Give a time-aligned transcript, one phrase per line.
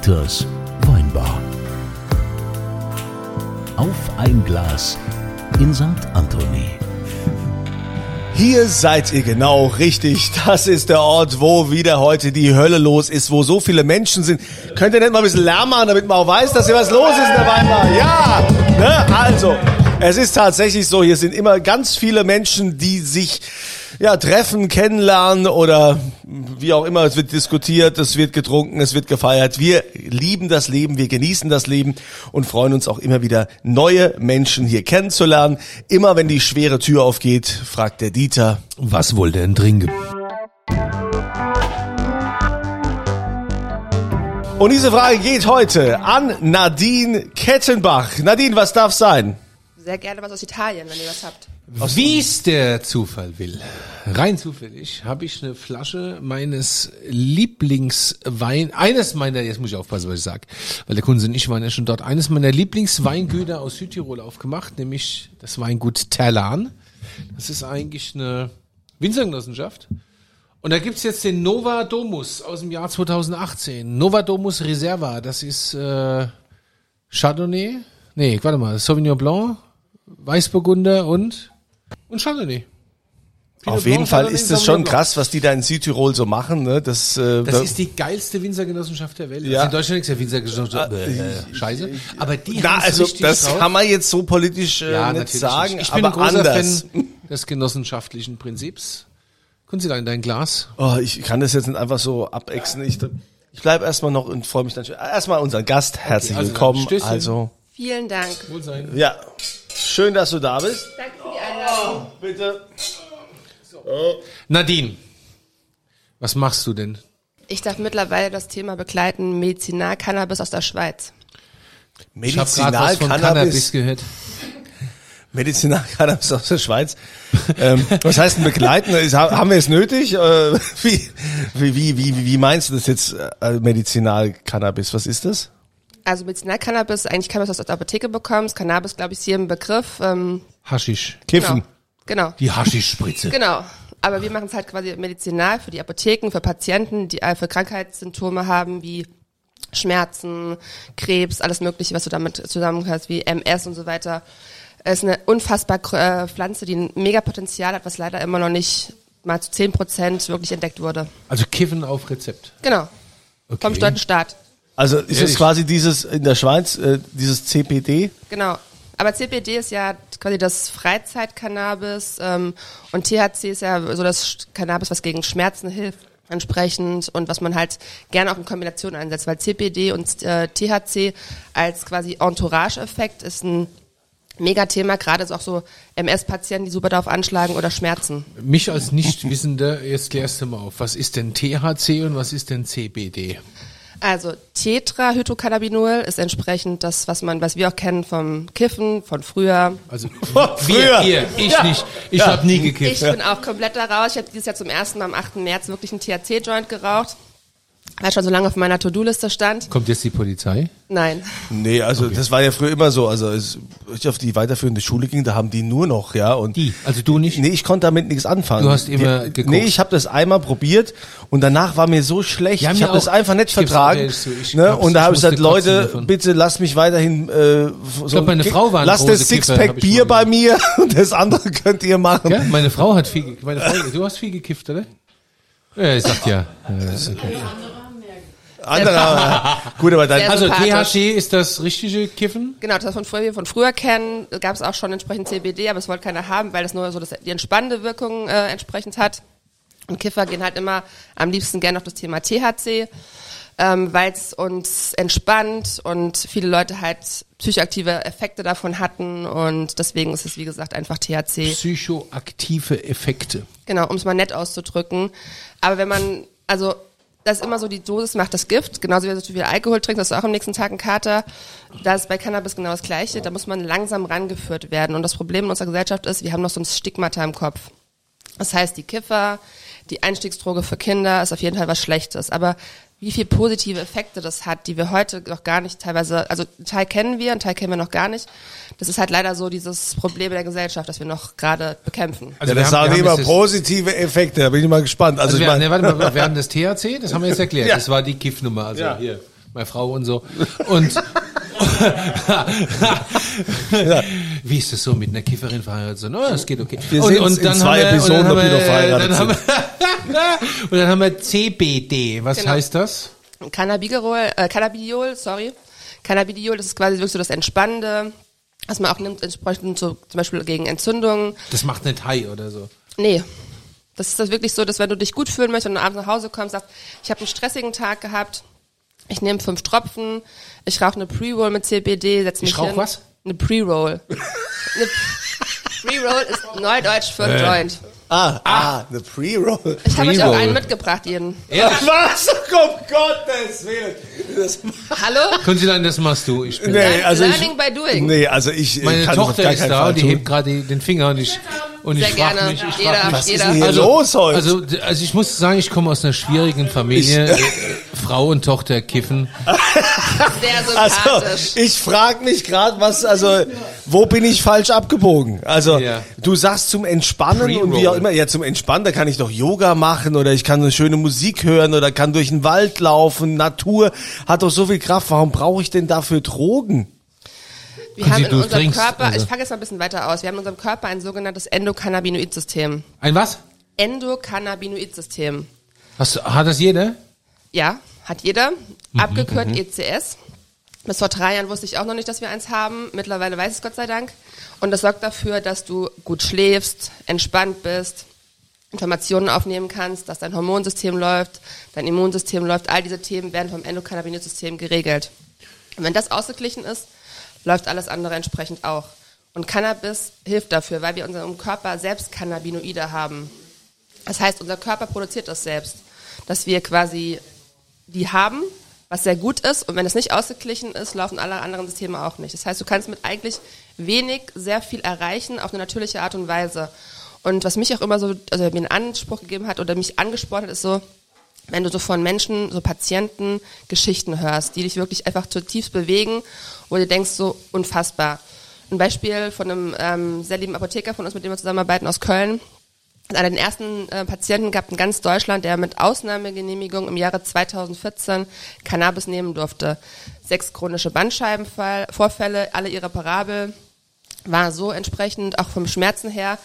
[0.00, 0.46] Dieters
[0.86, 1.38] Weinbar.
[3.76, 4.96] Auf ein Glas
[5.58, 5.84] in St.
[6.14, 6.70] Anthony.
[8.32, 10.30] Hier seid ihr genau richtig.
[10.46, 14.22] Das ist der Ort, wo wieder heute die Hölle los ist, wo so viele Menschen
[14.22, 14.40] sind.
[14.74, 16.90] Könnt ihr nicht mal ein bisschen Lärm machen, damit man auch weiß, dass hier was
[16.90, 17.86] los ist in der Weinbar?
[17.94, 18.46] Ja,
[18.78, 19.06] ne?
[19.14, 19.54] Also,
[20.00, 23.42] es ist tatsächlich so, hier sind immer ganz viele Menschen, die sich
[24.00, 27.04] ja, treffen, kennenlernen oder wie auch immer.
[27.04, 29.58] Es wird diskutiert, es wird getrunken, es wird gefeiert.
[29.58, 31.94] Wir lieben das Leben, wir genießen das Leben
[32.32, 35.58] und freuen uns auch immer wieder, neue Menschen hier kennenzulernen.
[35.88, 39.90] Immer wenn die schwere Tür aufgeht, fragt der Dieter, Was wohl denn trinken?
[44.58, 48.18] Und diese Frage geht heute an Nadine Kettenbach.
[48.18, 49.36] Nadine, was darf sein?
[49.76, 51.49] Sehr gerne was aus Italien, wenn ihr was habt.
[51.72, 53.60] Wie es der Zufall will.
[54.06, 60.18] Rein zufällig habe ich eine Flasche meines Lieblingswein, eines meiner, jetzt muss ich aufpassen, was
[60.18, 60.48] ich sage,
[60.86, 64.78] weil der Kunde und ich waren ja schon dort, eines meiner Lieblingsweingüter aus Südtirol aufgemacht,
[64.78, 66.72] nämlich das Weingut Terlan.
[67.36, 68.50] Das ist eigentlich eine
[68.98, 69.88] Winzergenossenschaft.
[70.62, 73.96] Und da gibt's jetzt den Nova Domus aus dem Jahr 2018.
[73.96, 76.26] Nova Domus Reserva, das ist äh,
[77.08, 77.78] Chardonnay,
[78.16, 79.56] nee, warte mal, Sauvignon Blanc,
[80.06, 81.49] Weißburgunder und,
[82.10, 82.64] und Chardonnay.
[83.62, 86.62] Pinot Auf jeden Fall ist es schon krass, was die da in Südtirol so machen.
[86.62, 86.80] Ne?
[86.80, 89.44] Das, äh, Das da- ist die geilste Winzergenossenschaft der Welt.
[89.44, 89.58] Ja.
[89.60, 91.90] Also in Deutschland ist ja Winzergenossenschaft äh, scheiße.
[92.16, 93.58] Aber die Na, also richtig das drauf.
[93.58, 95.88] kann man jetzt so politisch äh, ja, nicht sagen, nicht.
[95.88, 96.86] Ich bin aber ein großer anders.
[96.90, 99.04] Fan des genossenschaftlichen Prinzips.
[99.66, 100.68] Können Sie da in dein Glas?
[100.78, 102.82] Oh, ich kann das jetzt nicht einfach so abexen.
[102.82, 102.98] Ich,
[103.52, 104.94] ich bleibe erstmal noch und freue mich dann schon.
[104.96, 106.88] Erstmal unseren Gast, herzlich also dann willkommen.
[107.02, 108.34] Also, Vielen Dank.
[108.48, 108.88] Wohl sein.
[108.94, 109.16] ja,
[110.00, 110.86] schön, dass du da bist.
[110.96, 112.06] Danke für die Einladung.
[112.20, 112.66] Bitte.
[114.48, 114.96] Nadine,
[116.20, 116.96] was machst du denn?
[117.48, 121.12] Ich darf mittlerweile das Thema begleiten, Medizinal-Cannabis aus der Schweiz.
[122.14, 124.00] Medizinal-Cannabis gehört.
[125.32, 126.96] Medizinal-Cannabis aus der Schweiz.
[127.58, 128.94] ähm, was heißt denn begleiten?
[128.94, 130.14] Ist, ha- haben wir es nötig?
[130.14, 130.18] Äh,
[130.82, 131.10] wie,
[131.54, 134.94] wie, wie, wie, wie meinst du das jetzt, äh, Medizinal-Cannabis?
[134.94, 135.50] Was ist das?
[136.04, 138.48] Also Medizinal-Cannabis, eigentlich kann man das aus der Apotheke bekommen.
[138.54, 140.00] Cannabis, glaube ich, ist hier im Begriff.
[140.00, 141.18] Ähm, Haschisch.
[141.26, 141.62] Kiffen.
[142.06, 142.26] genau.
[142.30, 142.34] Genau.
[142.38, 143.30] Die Haschischspritze.
[143.30, 143.64] Genau.
[144.02, 147.48] Aber wir machen es halt quasi medizinal für die Apotheken, für Patienten, die äh, für
[147.48, 149.06] Krankheitssymptome haben, wie
[149.72, 150.56] Schmerzen,
[150.96, 154.22] Krebs, alles Mögliche, was du damit zusammengehörst, wie MS und so weiter.
[154.84, 158.48] Es ist eine unfassbar äh, Pflanze, die ein mega Potenzial hat, was leider immer noch
[158.48, 161.06] nicht mal zu 10 Prozent wirklich entdeckt wurde.
[161.28, 162.52] Also Kiffen auf Rezept.
[162.62, 162.88] Genau.
[163.60, 164.36] Vom stolzen Staat.
[164.80, 165.36] Also ist es Ehrlich?
[165.36, 168.08] quasi dieses in der Schweiz, äh, dieses CPD?
[168.30, 168.56] Genau.
[168.96, 172.54] Aber CBD ist ja quasi das Freizeitcannabis ähm,
[172.90, 175.98] und THC ist ja so das Cannabis, was gegen Schmerzen hilft
[176.30, 177.78] entsprechend und was man halt
[178.10, 181.12] gerne auch in Kombination einsetzt, weil CBD und äh, THC
[181.52, 183.66] als quasi Entourage-Effekt ist ein
[184.38, 185.62] Megathema, gerade ist auch so
[185.96, 188.24] MS-Patienten, die super darauf anschlagen oder Schmerzen.
[188.40, 190.74] Mich als Nichtwissender, jetzt klärst du mal auf.
[190.78, 193.38] Was ist denn THC und was ist denn CBD?
[194.00, 199.76] Also Tetrahydrocannabinol ist entsprechend das, was man, was wir auch kennen vom Kiffen, von früher.
[199.88, 200.56] Also früher.
[200.66, 201.62] wir, ihr, ich Ja.
[201.62, 201.84] nicht.
[202.10, 202.26] Ich Ja.
[202.28, 203.00] hab nie Ich gekifft.
[203.02, 204.12] bin auch komplett da raus.
[204.12, 205.36] Ich habe dieses Jahr zum ersten Mal am 8.
[205.36, 207.16] März wirklich einen THC-Joint geraucht,
[208.00, 209.70] weil schon so lange auf meiner To-Do-Liste stand.
[209.70, 210.70] Kommt jetzt die Polizei?
[210.88, 211.22] Nein.
[211.50, 213.06] Nee, also das war ja früher immer so.
[213.06, 213.58] Also als
[213.94, 216.32] ich auf die weiterführende Schule ging, da haben die nur noch, ja.
[216.34, 216.74] Und Die?
[216.84, 217.38] Also du nicht?
[217.38, 218.64] Nee, ich konnte damit nichts anfangen.
[218.64, 219.50] Du hast immer Die- geguckt.
[219.50, 220.94] Nee, ich habe das einmal probiert
[221.30, 222.62] und danach war mir so schlecht.
[222.62, 224.08] Ja, ich habe das einfach nicht Ich vertragen.
[224.10, 224.76] zu, ich ne?
[224.76, 226.06] Und da ich habe ich gesagt, Leute, davon.
[226.06, 230.04] bitte lasst mich weiterhin äh, so glaub, meine Frau war Lasst das Sixpack ich Bier
[230.06, 232.30] bei mir und das andere könnt ihr machen.
[232.32, 234.84] Ja, meine Frau hat viel, meine Frau, du hast viel gekifft, oder?
[235.76, 236.46] Ja, ich sag ja.
[236.68, 237.36] Okay.
[238.62, 240.48] Andere, gut, aber dann Sehr Also.
[240.48, 242.56] THC ist das richtige Kiffen?
[242.60, 245.78] Genau, das von früher, wir von früher kennen, gab es auch schon entsprechend CBD, aber
[245.78, 249.22] es wollte keiner haben, weil das nur so das, die entspannende Wirkung äh, entsprechend hat.
[249.88, 250.84] Und Kiffer gehen halt immer
[251.16, 252.88] am liebsten gerne auf das Thema THC,
[253.58, 256.98] ähm, weil es uns entspannt und viele Leute halt
[257.38, 261.52] psychoaktive Effekte davon hatten und deswegen ist es wie gesagt einfach THC.
[261.52, 263.46] Psychoaktive Effekte.
[263.66, 265.10] Genau, um es mal nett auszudrücken.
[265.60, 266.74] Aber wenn man, also
[267.24, 268.80] das ist immer so, die Dosis macht das Gift.
[268.80, 271.24] Genauso wie du zu viel Alkohol trinkst, hast du auch am nächsten Tag einen Kater.
[271.84, 273.20] Da ist bei Cannabis genau das Gleiche.
[273.20, 274.96] Da muss man langsam rangeführt werden.
[274.96, 277.70] Und das Problem in unserer Gesellschaft ist, wir haben noch so ein Stigmata im Kopf.
[278.38, 279.38] Das heißt, die Kiffer,
[279.90, 282.30] die Einstiegsdroge für Kinder ist auf jeden Fall was Schlechtes.
[282.30, 282.56] Aber
[283.00, 286.66] wie viel positive Effekte das hat, die wir heute noch gar nicht teilweise, also einen
[286.66, 288.26] Teil kennen wir, einen Teil kennen wir noch gar nicht.
[288.78, 292.36] Das ist halt leider so dieses Problem der Gesellschaft, das wir noch gerade bekämpfen.
[292.38, 295.18] Also ja, das haben- sagen immer positive Effekte, da bin ich mal gespannt.
[295.18, 297.40] Also, Also ich wir, ne, warte mal, wir haben das THC, das haben wir jetzt
[297.40, 297.68] erklärt.
[297.68, 297.76] Ja.
[297.76, 298.66] Das war die Kiffnummer.
[298.66, 298.98] Also Ja.
[298.98, 299.20] hier.
[299.54, 300.22] meine Frau und so.
[300.68, 300.92] Und
[304.44, 305.98] wie ist das so mit einer Kifferin verheiratet?
[305.98, 306.78] So, no, das geht okay.
[306.90, 309.18] Wir und, sehen's in zwei wir- Episoden, dann ob haben die noch wir- verheiratet dann
[309.18, 310.38] haben wir-
[310.70, 312.24] Und dann haben wir CBD.
[312.24, 312.50] Was Genau.
[312.50, 313.10] heißt das?
[313.52, 315.52] Cannabigerol, äh, Cannabidiol, sorry.
[316.02, 318.12] Cannabidiol, das ist quasi wirklich so das Entspannende,
[318.66, 321.34] was man auch nimmt, entsprechend so, zum Beispiel gegen Entzündungen.
[321.50, 322.68] Das macht nicht High oder so.
[322.96, 323.22] Nee.
[323.96, 326.06] Das ist das wirklich so, dass wenn du dich gut fühlen möchtest und abends nach
[326.06, 326.68] Hause kommst, sagst,
[327.02, 328.44] ich habe einen stressigen Tag gehabt,
[329.10, 330.22] ich nehme fünf Tropfen,
[330.64, 332.76] ich rauche eine Pre-Roll mit CBD, setze mich Ich rauch hin.
[332.76, 333.02] was?
[333.24, 334.00] Eine Pre-Roll.
[334.08, 334.86] eine
[335.82, 337.42] Pre-Roll ist Neudeutsch für Äh.
[337.44, 337.78] Joint.
[338.12, 339.76] Ah, ah, eine Pre-Roll.
[339.84, 341.36] Ich habe euch auch einen mitgebracht, jeden.
[341.48, 341.78] Ehrlich?
[341.86, 342.26] Was?
[342.28, 343.94] Um Gottes Willen.
[344.36, 344.58] Das,
[345.00, 345.20] Hallo?
[345.44, 346.42] Konsulan, das machst du.
[346.44, 348.06] Ich bin nee, also Learning ich, by doing.
[348.06, 350.10] Nee, also ich Meine Tochter ist da, die tun.
[350.10, 351.38] hebt gerade den Finger und ich
[351.82, 352.50] und ich Sehr frage gerne.
[352.52, 354.36] mich, ich Jeder, frage mich, Was ist denn hier also, los heute?
[354.36, 357.30] Also, also ich muss sagen, ich komme aus einer schwierigen Familie.
[357.30, 357.36] Äh,
[357.94, 359.28] Frau und Tochter kiffen.
[359.44, 359.54] Sehr
[360.80, 361.50] Also, sympathisch.
[361.56, 363.44] ich frage mich gerade, was, also,
[363.86, 365.40] wo bin ich falsch abgebogen?
[365.44, 366.02] Also, Ja.
[366.22, 369.30] du sagst zum Entspannen und wie auch immer, ja, zum Entspannen, da kann ich doch
[369.30, 373.34] Yoga machen oder ich kann eine schöne Musik hören oder kann durch den Wald laufen.
[373.36, 373.92] Natur
[374.26, 375.10] hat doch so viel Kraft.
[375.10, 376.88] Warum brauche ich denn dafür Drogen?
[378.00, 380.22] Wir haben in unserem trinkst, Körper, also- ich fange jetzt mal ein bisschen weiter aus,
[380.22, 382.82] wir haben in unserem Körper ein sogenanntes Endokannabinoid-System.
[383.00, 383.38] Ein was?
[383.76, 385.46] Endokannabinoid-System.
[385.98, 386.94] Hat das jeder?
[387.52, 388.52] Ja, hat jeder.
[388.92, 390.16] Mhm, Abgekürzt ECS.
[390.84, 392.88] Bis vor drei Jahren wusste ich auch noch nicht, dass wir eins haben.
[392.92, 394.12] Mittlerweile weiß ich es Gott sei Dank.
[394.60, 398.06] Und das sorgt dafür, dass du gut schläfst, entspannt bist,
[398.72, 401.40] Informationen aufnehmen kannst, dass dein Hormonsystem läuft,
[401.74, 402.70] dein Immunsystem läuft.
[402.70, 405.10] All diese Themen werden vom Endokannabinoid-System geregelt.
[405.76, 406.86] Und wenn das ausgeglichen ist,
[407.44, 408.88] läuft alles andere entsprechend auch.
[409.34, 413.30] Und Cannabis hilft dafür, weil wir in unserem Körper selbst Cannabinoide haben.
[414.04, 415.76] Das heißt, unser Körper produziert das selbst,
[416.26, 417.20] dass wir quasi
[417.86, 418.42] die haben,
[418.88, 419.68] was sehr gut ist.
[419.68, 422.34] Und wenn es nicht ausgeglichen ist, laufen alle anderen Systeme auch nicht.
[422.34, 423.38] Das heißt, du kannst mit eigentlich
[423.76, 426.70] wenig sehr viel erreichen auf eine natürliche Art und Weise.
[427.22, 430.44] Und was mich auch immer so, also mir einen Anspruch gegeben hat oder mich angesprochen
[430.44, 430.80] hat, ist so,
[431.50, 436.22] wenn du so von Menschen, so Patienten Geschichten hörst, die dich wirklich einfach zutiefst bewegen,
[436.68, 438.20] wo du denkst, so unfassbar.
[438.70, 442.00] Ein Beispiel von einem ähm, sehr lieben Apotheker von uns, mit dem wir zusammenarbeiten aus
[442.00, 442.40] Köln,
[443.14, 448.26] einer der ersten äh, Patienten gehabt in ganz Deutschland, der mit Ausnahmegenehmigung im Jahre 2014
[448.64, 449.78] Cannabis nehmen durfte.
[450.24, 453.52] Sechs chronische Bandscheibenvorfälle, alle irreparabel,
[454.24, 456.38] war so entsprechend auch vom Schmerzen her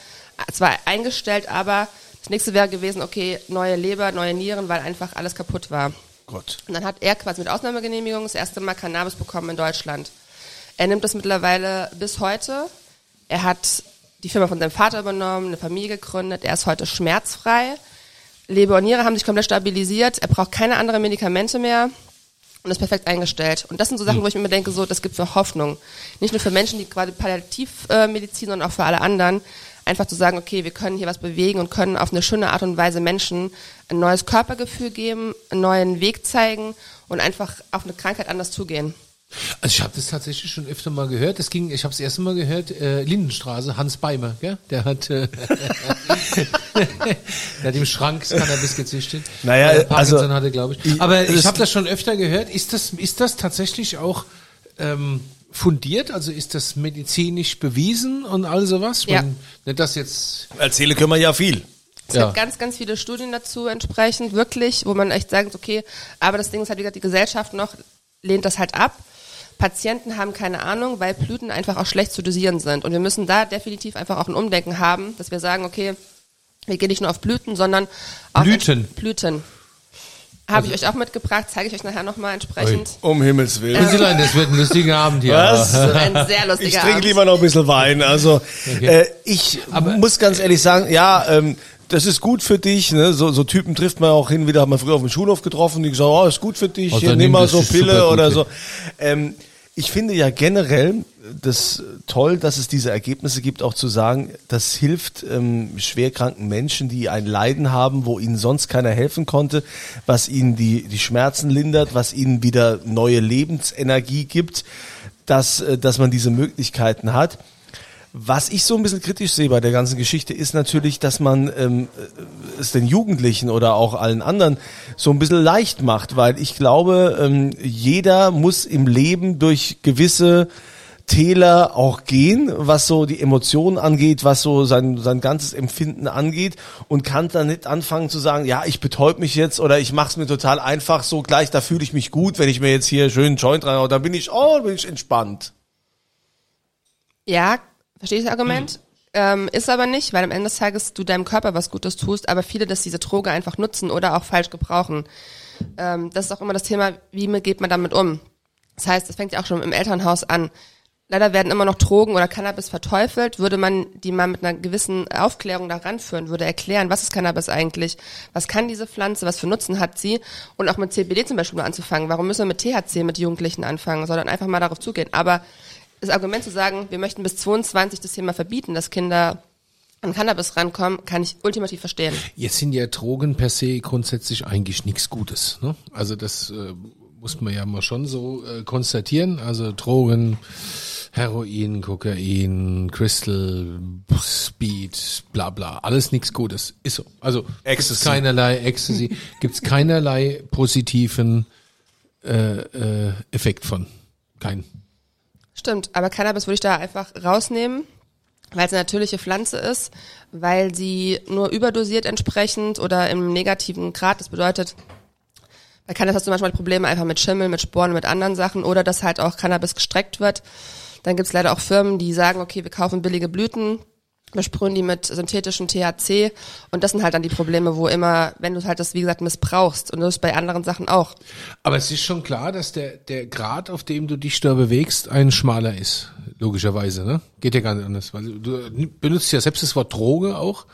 [0.51, 1.87] zwar eingestellt, aber
[2.25, 5.93] das nächste wäre gewesen, okay, neue Leber, neue Nieren, weil einfach alles kaputt war.
[6.25, 6.57] Gott.
[6.67, 10.09] Und dann hat er quasi mit Ausnahmegenehmigung das erste Mal Cannabis bekommen in Deutschland.
[10.75, 12.65] Er nimmt das mittlerweile bis heute.
[13.27, 13.83] Er hat
[14.23, 16.43] die Firma von seinem Vater übernommen, eine Familie gegründet.
[16.43, 17.75] Er ist heute schmerzfrei.
[18.47, 20.17] Leber und Niere haben sich komplett stabilisiert.
[20.17, 21.91] Er braucht keine anderen Medikamente mehr
[22.63, 23.67] und ist perfekt eingestellt.
[23.69, 25.77] Und das sind so Sachen, wo ich mir immer denke, so, das gibt mir Hoffnung.
[26.21, 29.41] Nicht nur für Menschen, die gerade Palliativmedizin, sondern auch für alle anderen.
[29.87, 32.63] Einfach zu sagen, okay, wir können hier was bewegen und können auf eine schöne Art
[32.63, 33.51] und Weise Menschen
[33.87, 36.73] ein neues Körpergefühl geben, einen neuen Weg zeigen
[37.07, 38.95] und einfach auf eine Krankheit anders zugehen.
[39.61, 41.37] Also ich habe das tatsächlich schon öfter mal gehört.
[41.39, 44.57] Das ging, ich habe das erste Mal gehört, äh, Lindenstraße, Hans Beimer, gell?
[44.69, 45.27] Der hat, äh,
[46.75, 49.23] der hat im Schrank das Cannabis gezüchtet.
[49.43, 50.85] Naja, Parkinson also- hatte, glaube ich.
[50.93, 52.49] Ich- Aber ich das- habe das schon öfter gehört.
[52.49, 54.25] Ist das, ist das tatsächlich auch
[54.77, 55.21] ähm,
[55.55, 56.11] fundiert?
[56.11, 59.05] Also ist das medizinisch bewiesen und all sowas?
[59.05, 59.21] Ja.
[59.21, 60.47] Man, nicht das jetzt.
[60.57, 61.63] Erzähle können wir ja viel.
[62.07, 62.25] Es Ja.
[62.25, 65.83] gibt ganz, ganz viele Studien dazu entsprechend, wirklich, wo man echt sagt, okay,
[66.19, 67.73] aber das Ding ist halt, wie gesagt, die Gesellschaft noch
[68.21, 68.97] lehnt das halt ab.
[69.57, 72.83] Patienten haben keine Ahnung, weil Blüten einfach auch schlecht zu dosieren sind.
[72.83, 75.95] Und wir müssen da definitiv einfach auch ein Umdenken haben, dass wir sagen, okay,
[76.67, 77.87] wir gehen nicht nur auf Blüten, sondern
[78.33, 78.83] auf Blüten?
[78.95, 79.43] Blüten.
[80.49, 82.89] Habe ich euch auch mitgebracht, zeige ich euch nachher nochmal entsprechend.
[83.01, 83.81] Um Himmels Willen.
[83.81, 85.33] Konsulein, das wird ein lustiger Abend hier.
[85.33, 85.73] Was?
[85.95, 87.05] Ein sehr Ich lustiger trinke Abend.
[87.05, 88.03] lieber noch ein bisschen Wein.
[88.03, 88.41] Also
[88.75, 88.85] Okay.
[88.85, 91.57] äh, ich Aber- muss ganz ehrlich sagen, ja, ähm,
[91.89, 92.91] das ist gut für dich.
[92.91, 93.13] Ne?
[93.13, 95.81] So, so Typen trifft man auch hin wieder, hat man früher auf dem Schulhof getroffen,
[95.81, 98.45] die gesagt, oh, ist gut für dich, Also hier, nimm mal so Pille oder so.
[98.99, 99.33] Ähm,
[99.73, 101.03] ich finde ja generell
[101.41, 106.89] das toll, dass es diese Ergebnisse gibt, auch zu sagen, das hilft ähm, schwerkranken Menschen,
[106.89, 109.63] die ein Leiden haben, wo ihnen sonst keiner helfen konnte,
[110.05, 114.65] was ihnen die, die Schmerzen lindert, was ihnen wieder neue Lebensenergie gibt,
[115.25, 117.39] dass, äh, dass man diese Möglichkeiten hat.
[118.17, 121.51] Was ich so ein bisschen kritisch sehe bei der ganzen Geschichte ist natürlich, dass man
[121.57, 124.57] ähm, äh, es den Jugendlichen oder auch allen anderen
[124.95, 130.47] so ein bisschen leicht macht, weil ich glaube, ähm, jeder muss im Leben durch gewisse
[131.07, 136.55] Täler auch gehen, was so die Emotionen angeht, was so sein, sein ganzes Empfinden angeht
[136.87, 140.17] und kann dann nicht anfangen zu sagen, ja, ich betäub mich jetzt oder ich mach's
[140.17, 143.09] mir total einfach so gleich, da fühle ich mich gut, wenn ich mir jetzt hier
[143.09, 145.53] schön einen Joint rein, da bin ich, oh, bin ich entspannt.
[147.25, 147.59] Ja,
[147.99, 148.79] verstehe ich das Argument.
[149.13, 152.27] Ähm, ist aber nicht, weil am Ende des Tages du deinem Körper was Gutes tust,
[152.27, 155.05] aber viele das diese Droge einfach nutzen oder auch falsch gebrauchen.
[155.77, 158.19] Ähm, das ist auch immer das Thema, wie geht man damit um?
[158.75, 160.51] Das heißt, das fängt ja auch schon im Elternhaus an.
[161.07, 163.37] Leider werden immer noch Drogen oder Cannabis verteufelt.
[163.37, 167.47] Würde man die mal mit einer gewissen Aufklärung da ranführen, würde erklären, was ist Cannabis
[167.47, 167.97] eigentlich,
[168.33, 170.19] was kann diese Pflanze, was für Nutzen hat sie
[170.55, 172.09] und auch mit CBD zum Beispiel mal anzufangen.
[172.09, 175.09] Warum müssen wir mit THC mit Jugendlichen anfangen, sondern einfach mal darauf zugehen.
[175.11, 175.41] Aber
[176.01, 179.43] das Argument zu sagen, wir möchten bis 22 das Thema verbieten, dass Kinder
[180.01, 182.13] an Cannabis rankommen, kann ich ultimativ verstehen.
[182.35, 185.59] Jetzt sind ja Drogen per se grundsätzlich eigentlich nichts Gutes.
[185.61, 185.75] Ne?
[185.91, 186.73] Also das äh,
[187.19, 189.39] muss man ja mal schon so äh, konstatieren.
[189.39, 190.37] Also Drogen,
[191.15, 193.79] Heroin, Kokain, Crystal,
[194.21, 196.73] Speed, bla bla, alles nichts Gutes.
[196.83, 197.05] Ist so.
[197.21, 198.03] Also gibt's Ecstasy.
[198.03, 201.45] keinerlei Ecstasy, gibt's keinerlei positiven
[202.21, 203.87] äh, äh, Effekt von.
[204.41, 204.65] Kein.
[205.53, 207.85] Stimmt, aber Cannabis würde ich da einfach rausnehmen,
[208.53, 209.91] weil es eine natürliche Pflanze ist,
[210.33, 214.75] weil sie nur überdosiert entsprechend oder im negativen Grad, das bedeutet,
[215.87, 218.83] bei Cannabis hast du manchmal Probleme einfach mit Schimmel, mit Sporen, mit anderen Sachen oder
[218.83, 220.43] dass halt auch Cannabis gestreckt wird.
[221.05, 223.77] Dann gibt's leider auch Firmen, die sagen, okay, wir kaufen billige Blüten,
[224.31, 226.31] besprühen die mit synthetischem THC
[226.71, 229.21] und das sind halt dann die Probleme, wo immer, wenn du halt das, wie gesagt,
[229.21, 231.13] missbrauchst und das ist bei anderen Sachen auch.
[231.61, 235.07] Aber es ist schon klar, dass der, der Grad, auf dem du dich da bewegst,
[235.07, 236.11] ein schmaler ist.
[236.39, 237.21] Logischerweise, ne?
[237.39, 238.11] Geht ja gar nicht anders.
[238.15, 240.65] Weil du benutzt ja selbst das Wort Droge auch.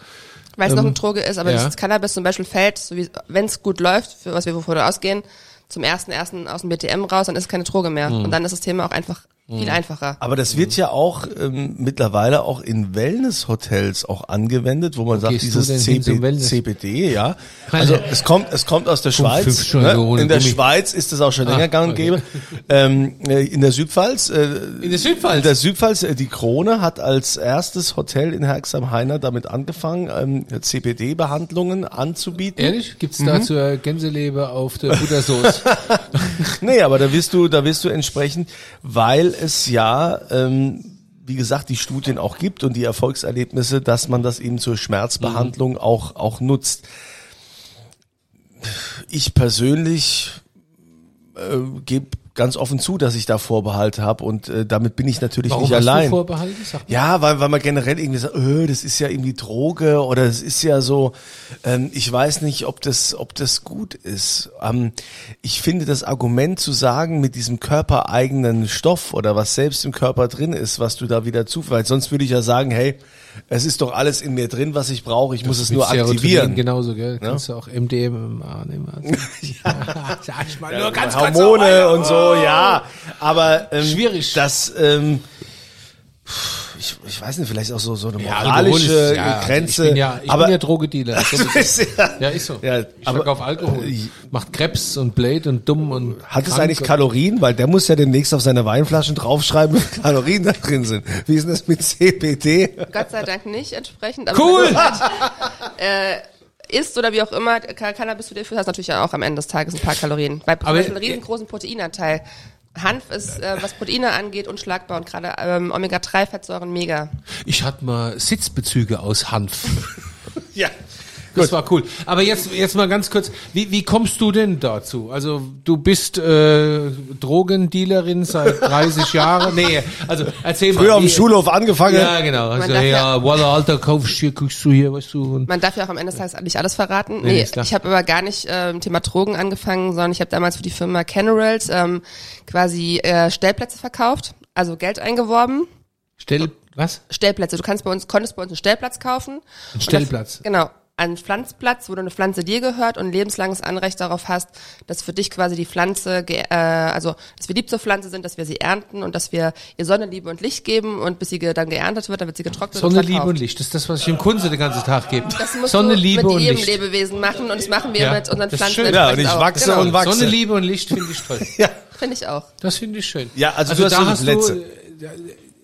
[0.56, 1.62] weil es noch Ähm, eine Droge ist, aber ja.
[1.62, 2.96] das Cannabis zum Beispiel fällt, so
[3.28, 5.24] wenn es gut läuft, für was wir wovon wir ausgehen,
[5.68, 8.10] zum ersten ersten aus dem BTM raus, dann ist es keine Droge mehr.
[8.10, 8.24] Mhm.
[8.26, 9.28] Und dann ist das Thema auch einfach
[9.60, 10.18] viel einfacher.
[10.20, 15.34] Aber das wird ja auch ähm, mittlerweile auch in Wellness-Hotels auch angewendet, wo man sagt,
[15.40, 16.38] gehst du dieses CB?
[16.38, 17.36] CBD, ja.
[17.72, 19.74] Also es kommt, es kommt aus der Schweiz.
[19.76, 20.50] ohne In der Gummi.
[20.52, 22.04] Schweiz ist das auch schon Ah, länger gang und okay.
[22.06, 22.22] gäbe.
[22.70, 24.44] Ähm, äh, in der Südpfalz, äh,
[24.82, 25.38] In der Südpfalz?
[25.38, 30.62] in der Südpfalz, äh, die Krone hat als erstes Hotel in Herxheim-Heiner damit angefangen, ähm,
[30.62, 32.64] CBD-Behandlungen anzubieten.
[32.64, 32.98] Ehrlich?
[33.00, 33.26] Gibt's Mhm.
[33.28, 35.62] dazu äh, Gänseleber auf der Buttersoße?
[36.62, 38.50] Nee, aber da wirst du, da wirst du entsprechend,
[38.84, 44.24] weil es ja, ähm, wie gesagt, die Studien auch gibt und die Erfolgserlebnisse, dass man
[44.24, 46.88] das eben zur Schmerzbehandlung auch, auch nutzt.
[49.10, 50.32] Ich persönlich
[51.36, 55.20] äh, gebe ganz offen zu, dass ich da Vorbehalte habe und äh, damit bin ich
[55.20, 56.06] natürlich Warum nicht hast allein.
[56.06, 56.56] du Vorbehalte?
[56.88, 60.42] Ja, weil, weil man generell irgendwie sagt, öh, das ist ja irgendwie Droge oder das
[60.42, 61.12] ist ja so,
[61.64, 64.50] ähm, ich weiß nicht, ob das, ob das gut ist.
[64.62, 64.94] Ähm,
[65.42, 70.30] ich finde das Argument zu sagen, mit diesem körpereigenen Stoff oder was selbst im Körper
[70.30, 72.98] drin ist, was du da wieder zu, weil sonst würde ich ja sagen, hey,
[73.48, 76.16] es ist doch alles in mir drin, was ich brauche, ich muss es nur Serotonin
[76.18, 76.56] aktivieren.
[76.56, 77.20] Genauso, gell?
[77.20, 78.88] Kannst du auch MDMA nehmen.
[78.96, 79.10] Also.
[79.42, 82.84] ja, sag ich mal nur ganz kurz Hormone noch und so, ja.
[83.20, 84.34] Aber ähm, Schwierig.
[84.34, 85.22] Das, ähm,
[86.80, 89.84] ich, ich weiß nicht, vielleicht auch so, so eine Ja, moralische ist- ja, Grenze.
[89.84, 91.22] Ich bin ja, ich aber bin ja Drogedealer.
[91.56, 92.58] ist ja, Ja, ist so.
[92.62, 93.84] Ja, ich aber- verkaufe Alkohol.
[94.32, 97.42] Macht Krebs und Blade und dumm und hat es eigentlich Kalorien?
[97.42, 101.06] Weil der muss ja demnächst auf seine Weinflaschen draufschreiben, wie viele Kalorien da drin sind.
[101.28, 102.70] Wie ist denn das mit CBD?
[102.92, 104.30] Gott sei Dank nicht entsprechend.
[104.30, 104.68] Aber Cool!
[104.70, 105.02] du halt,
[105.78, 109.14] äh, isst oder wie auch immer, Ca- Cannabis zu dir führst, hast natürlich ja auch
[109.14, 110.42] am Ende des Tages ein paar Kalorien.
[110.46, 112.22] Bei Aber- Aber, einen riesengroßen Proteinanteil.
[112.80, 117.10] Hanf ist, äh, was Proteine angeht, unschlagbar und gerade ähm, Omega-3-Fettsäuren mega.
[117.46, 119.66] Ich hatte mal Sitzbezüge aus Hanf.
[120.54, 120.70] Ja.
[121.36, 121.84] Das war cool.
[122.06, 125.10] Aber jetzt, jetzt mal ganz kurz, wie, wie kommst du denn dazu?
[125.12, 129.56] Also du bist äh, Drogendealerin seit 30 Jahren.
[129.56, 130.82] Nee, also erzähl mal.
[130.84, 131.96] Früher auf dem wie- Schulhof angefangen.
[131.96, 132.50] Ja, genau.
[132.50, 135.36] Also, ja, ja- Walla, Alter, kaufst hier, guckst du hier, weißt du.
[135.36, 137.22] Und Man darf ja auch am Ende des Tages nicht alles verraten.
[137.22, 140.30] Nee, Nee, ich habe aber gar nicht äh, im Thema Drogen angefangen, sondern ich habe
[140.32, 142.02] damals für die Firma Canerals ähm,
[142.46, 145.68] quasi äh, Stellplätze verkauft, also Geld eingeworben.
[146.18, 147.02] stell, was?
[147.10, 147.58] Stellplätze.
[147.58, 149.42] Du kannst bei uns, konntest bei uns einen Stellplatz kaufen.
[149.74, 150.38] Ein Stellplatz.
[150.38, 150.70] Das, genau.
[151.02, 154.50] Ein Pflanzplatz, wo du eine Pflanze dir gehört und ein lebenslanges Anrecht darauf hast,
[154.86, 158.24] dass für dich quasi die Pflanze, ge- äh, also dass wir lieb zur Pflanze sind,
[158.24, 161.30] dass wir sie ernten und dass wir ihr Sonne, Liebe und Licht geben und bis
[161.30, 163.60] sie ge dann geerntet wird, dann wird sie getrocknet Sonne, und Liebe und Licht.
[163.60, 165.28] Das ist das, was ich im Kunze den ganzen Tag gebe.
[165.40, 166.68] Das musst Sonne, du Liebe mit und jedem Licht.
[166.68, 168.94] Lebewesen machen und das machen wir Ja, mit unseren das ist Pflanzen schön.
[168.94, 169.40] Ja, und ich auch.
[169.40, 169.82] wachse genau.
[169.82, 170.14] und wachse.
[170.14, 171.40] Sonne, Liebe und Licht finde ich toll.
[171.58, 171.70] Ja.
[171.98, 172.44] Finde ich auch.
[172.62, 173.32] Das finde ich schön.
[173.36, 174.56] Ja, also du hast so die Plätze.
[175.00, 175.10] Du, äh,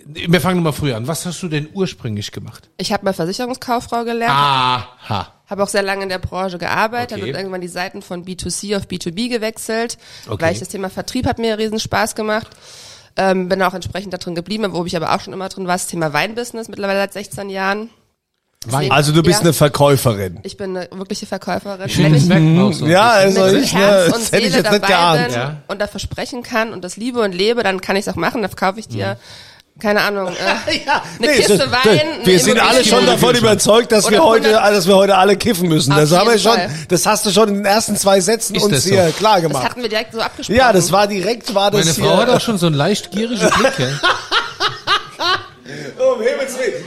[0.08, 1.08] wir fangen mal früher an.
[1.08, 2.70] Was hast du denn ursprünglich gemacht?
[2.78, 5.34] Ich habe mal Versicherungskauffrau gelernt, Aha.
[5.48, 7.30] habe auch sehr lange in der Branche gearbeitet, Okay.
[7.30, 9.98] habe irgendwann die Seiten von B2C auf B2B gewechselt,
[10.28, 10.42] Okay.
[10.44, 12.48] weil ich das Thema Vertrieb hat mir riesen Spaß gemacht.
[13.20, 15.74] Ähm, bin auch entsprechend da drin geblieben, wo ich aber auch schon immer drin war,
[15.76, 17.90] das Thema Weinbusiness, mittlerweile seit 16 Jahren.
[18.66, 18.92] Wein.
[18.92, 19.42] Also du bist Ja.
[19.42, 20.40] eine Verkäuferin.
[20.44, 21.86] Ich bin eine wirkliche Verkäuferin.
[21.88, 22.86] Ich das merkt man auch so.
[22.88, 25.28] Ja, also mit ich, Herz ne, und das hätte ich Seele jetzt nicht dabei geahnt.
[25.28, 25.62] bin Ja.
[25.68, 28.42] und da versprechen kann und das liebe und lebe, dann kann ich es auch machen.
[28.42, 29.18] Da verkaufe ich dir,
[29.80, 32.02] keine Ahnung, äh, Ja, eine nee, Kiste so- Wein.
[32.24, 35.38] Wir eine sind alle schon davon überzeugt, dass wir heute, 100 dass wir heute alle
[35.38, 35.92] kiffen müssen.
[35.94, 36.70] Auf Das haben wir schon, Fall.
[36.88, 38.90] das hast du schon in den ersten zwei Sätzen Ist uns das so?
[38.92, 39.64] hier klar Das gemacht.
[39.64, 40.58] hatten wir direkt so abgesprochen.
[40.58, 42.04] Ja, das war direkt, war das Meine hier.
[42.06, 43.80] Frau hat auch schon so einen leicht gierigen Blick.
[43.80, 43.88] Ja?
[46.00, 46.86] Oh, um Himmels Willen.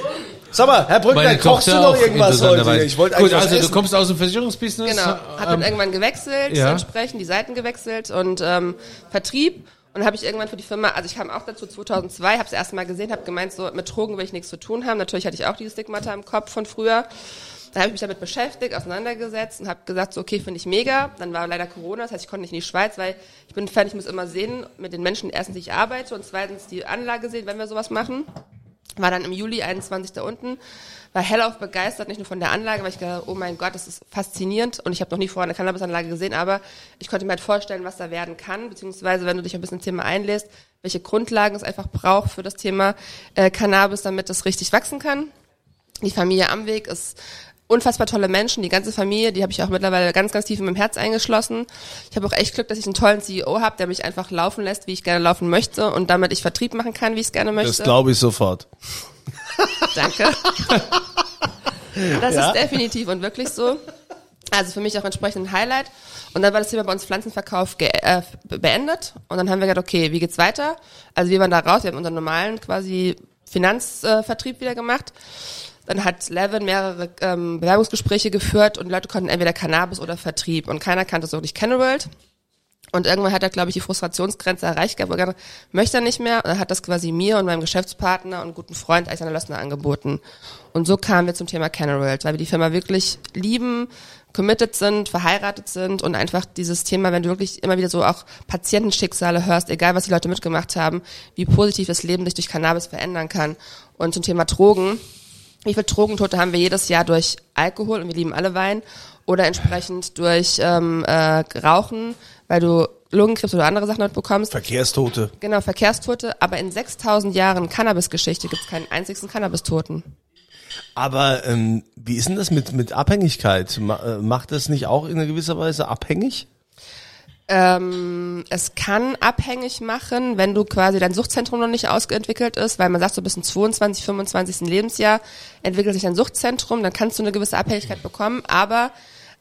[0.53, 2.45] Sag mal, Herr Brückner, Meine kochst du noch irgendwas heute?
[2.45, 2.85] interessanterweise.
[2.85, 3.71] Ich wollte Gut, also du essen.
[3.71, 4.91] kommst aus dem Versicherungsbusiness.
[4.97, 5.07] Genau.
[5.07, 6.71] Hab dann ähm, irgendwann gewechselt, ja.
[6.71, 8.75] entsprechend die Seiten gewechselt und ähm,
[9.11, 9.67] Vertrieb.
[9.93, 12.53] Und habe ich irgendwann für die Firma, also ich kam auch dazu 2002, habe es
[12.53, 14.99] erst mal gesehen, habe gemeint, so mit Drogen will ich nichts zu tun haben.
[14.99, 17.07] Natürlich hatte ich auch diese Stigmata im Kopf von früher.
[17.73, 21.11] Da habe ich mich damit beschäftigt, auseinandergesetzt und habe gesagt, so okay, finde ich mega.
[21.19, 23.17] Dann war leider Corona, das heißt, ich konnte nicht in die Schweiz, weil
[23.49, 26.25] ich bin Fan, ich muss immer sehen mit den Menschen, erstens, die ich arbeite und
[26.25, 28.25] zweitens die Anlage sehen, wenn wir sowas machen.
[28.97, 30.59] War dann im Juli 21 da unten,
[31.13, 33.89] war hellauf begeistert, nicht nur von der Anlage, weil ich gedacht, oh mein Gott, das
[33.89, 34.81] ist faszinierend.
[34.81, 36.61] Und ich habe noch nie vorher eine Cannabisanlage gesehen, aber
[36.99, 39.81] ich konnte mir halt vorstellen, was da werden kann, beziehungsweise wenn du dich ein bisschen
[39.81, 40.49] Thema einlässt,
[40.83, 42.95] welche Grundlagen es einfach braucht für das Thema
[43.35, 45.29] äh, Cannabis, damit es richtig wachsen kann.
[46.03, 47.21] Die Familie Amweg ist
[47.71, 50.65] unfassbar tolle Menschen, die ganze Familie, die habe ich auch mittlerweile ganz, ganz tief in
[50.65, 51.67] meinem Herz eingeschlossen.
[52.11, 54.65] Ich habe auch echt Glück, dass ich einen tollen CEO habe, der mich einfach laufen
[54.65, 57.33] lässt, wie ich gerne laufen möchte und damit ich Vertrieb machen kann, wie ich es
[57.33, 57.71] gerne möchte.
[57.77, 58.67] Das glaube ich sofort.
[59.95, 60.31] Danke.
[62.21, 62.51] Das Ja.
[62.51, 63.77] ist definitiv und wirklich so.
[64.53, 65.87] Also für mich auch entsprechend ein Highlight.
[66.35, 69.15] Und dann war das Thema bei uns Pflanzenverkauf äh, beendet.
[69.29, 70.77] Und dann haben wir gedacht, okay, wie geht's weiter?
[71.15, 75.13] Also wir waren da raus, wir haben unseren normalen quasi Finanzvertrieb äh, wieder gemacht.
[75.91, 80.69] Dann hat Levin mehrere ähm, Bewerbungsgespräche geführt und Leute konnten entweder Cannabis oder Vertrieb.
[80.69, 82.09] Und keiner kannte so wirklich Kenneworld.
[82.93, 85.41] Und irgendwann hat er, glaube ich, die Frustrationsgrenze erreicht gehabt, er gesagt
[85.73, 86.45] möchte er nicht mehr.
[86.45, 90.21] Und er hat das quasi mir und meinem Geschäftspartner und guten Freund Alexander Lössner angeboten.
[90.73, 93.89] Und so kamen wir zum Thema Cannerworld, weil wir die Firma wirklich lieben,
[94.33, 98.25] committed sind, verheiratet sind und einfach dieses Thema, wenn du wirklich immer wieder so auch
[98.47, 101.03] Patientenschicksale hörst, egal was die Leute mitgemacht haben,
[101.35, 103.57] wie positiv das Leben sich durch Cannabis verändern kann.
[103.99, 105.01] Und zum Thema Drogen,
[105.65, 108.83] wie viele Drogentote haben wir jedes Jahr durch Alkohol und wir lieben alle Wein
[109.27, 112.15] oder entsprechend durch ähm, äh, Rauchen,
[112.49, 114.53] weil du Lungenkrebs oder andere Sachen dort bekommst.
[114.53, 115.31] Verkehrstote.
[115.41, 120.05] Genau, Verkehrstote, aber in 6000 Jahren Cannabis-Geschichte gibt es keinen einzigen Cannabis-Toten.
[120.95, 123.77] Aber ähm, wie ist denn das mit, mit Abhängigkeit?
[123.79, 126.47] Äh, macht das nicht auch in einer gewisser Weise abhängig?
[127.53, 132.89] Ähm, es kann abhängig machen, wenn du quasi dein Suchtzentrum noch nicht ausgeentwickelt ist, weil
[132.91, 134.61] man sagt, so bis zum 22, 25.
[134.69, 135.21] Lebensjahr
[135.65, 138.93] entwickelt sich dein Suchtzentrum, dann kannst du eine gewisse Abhängigkeit bekommen, aber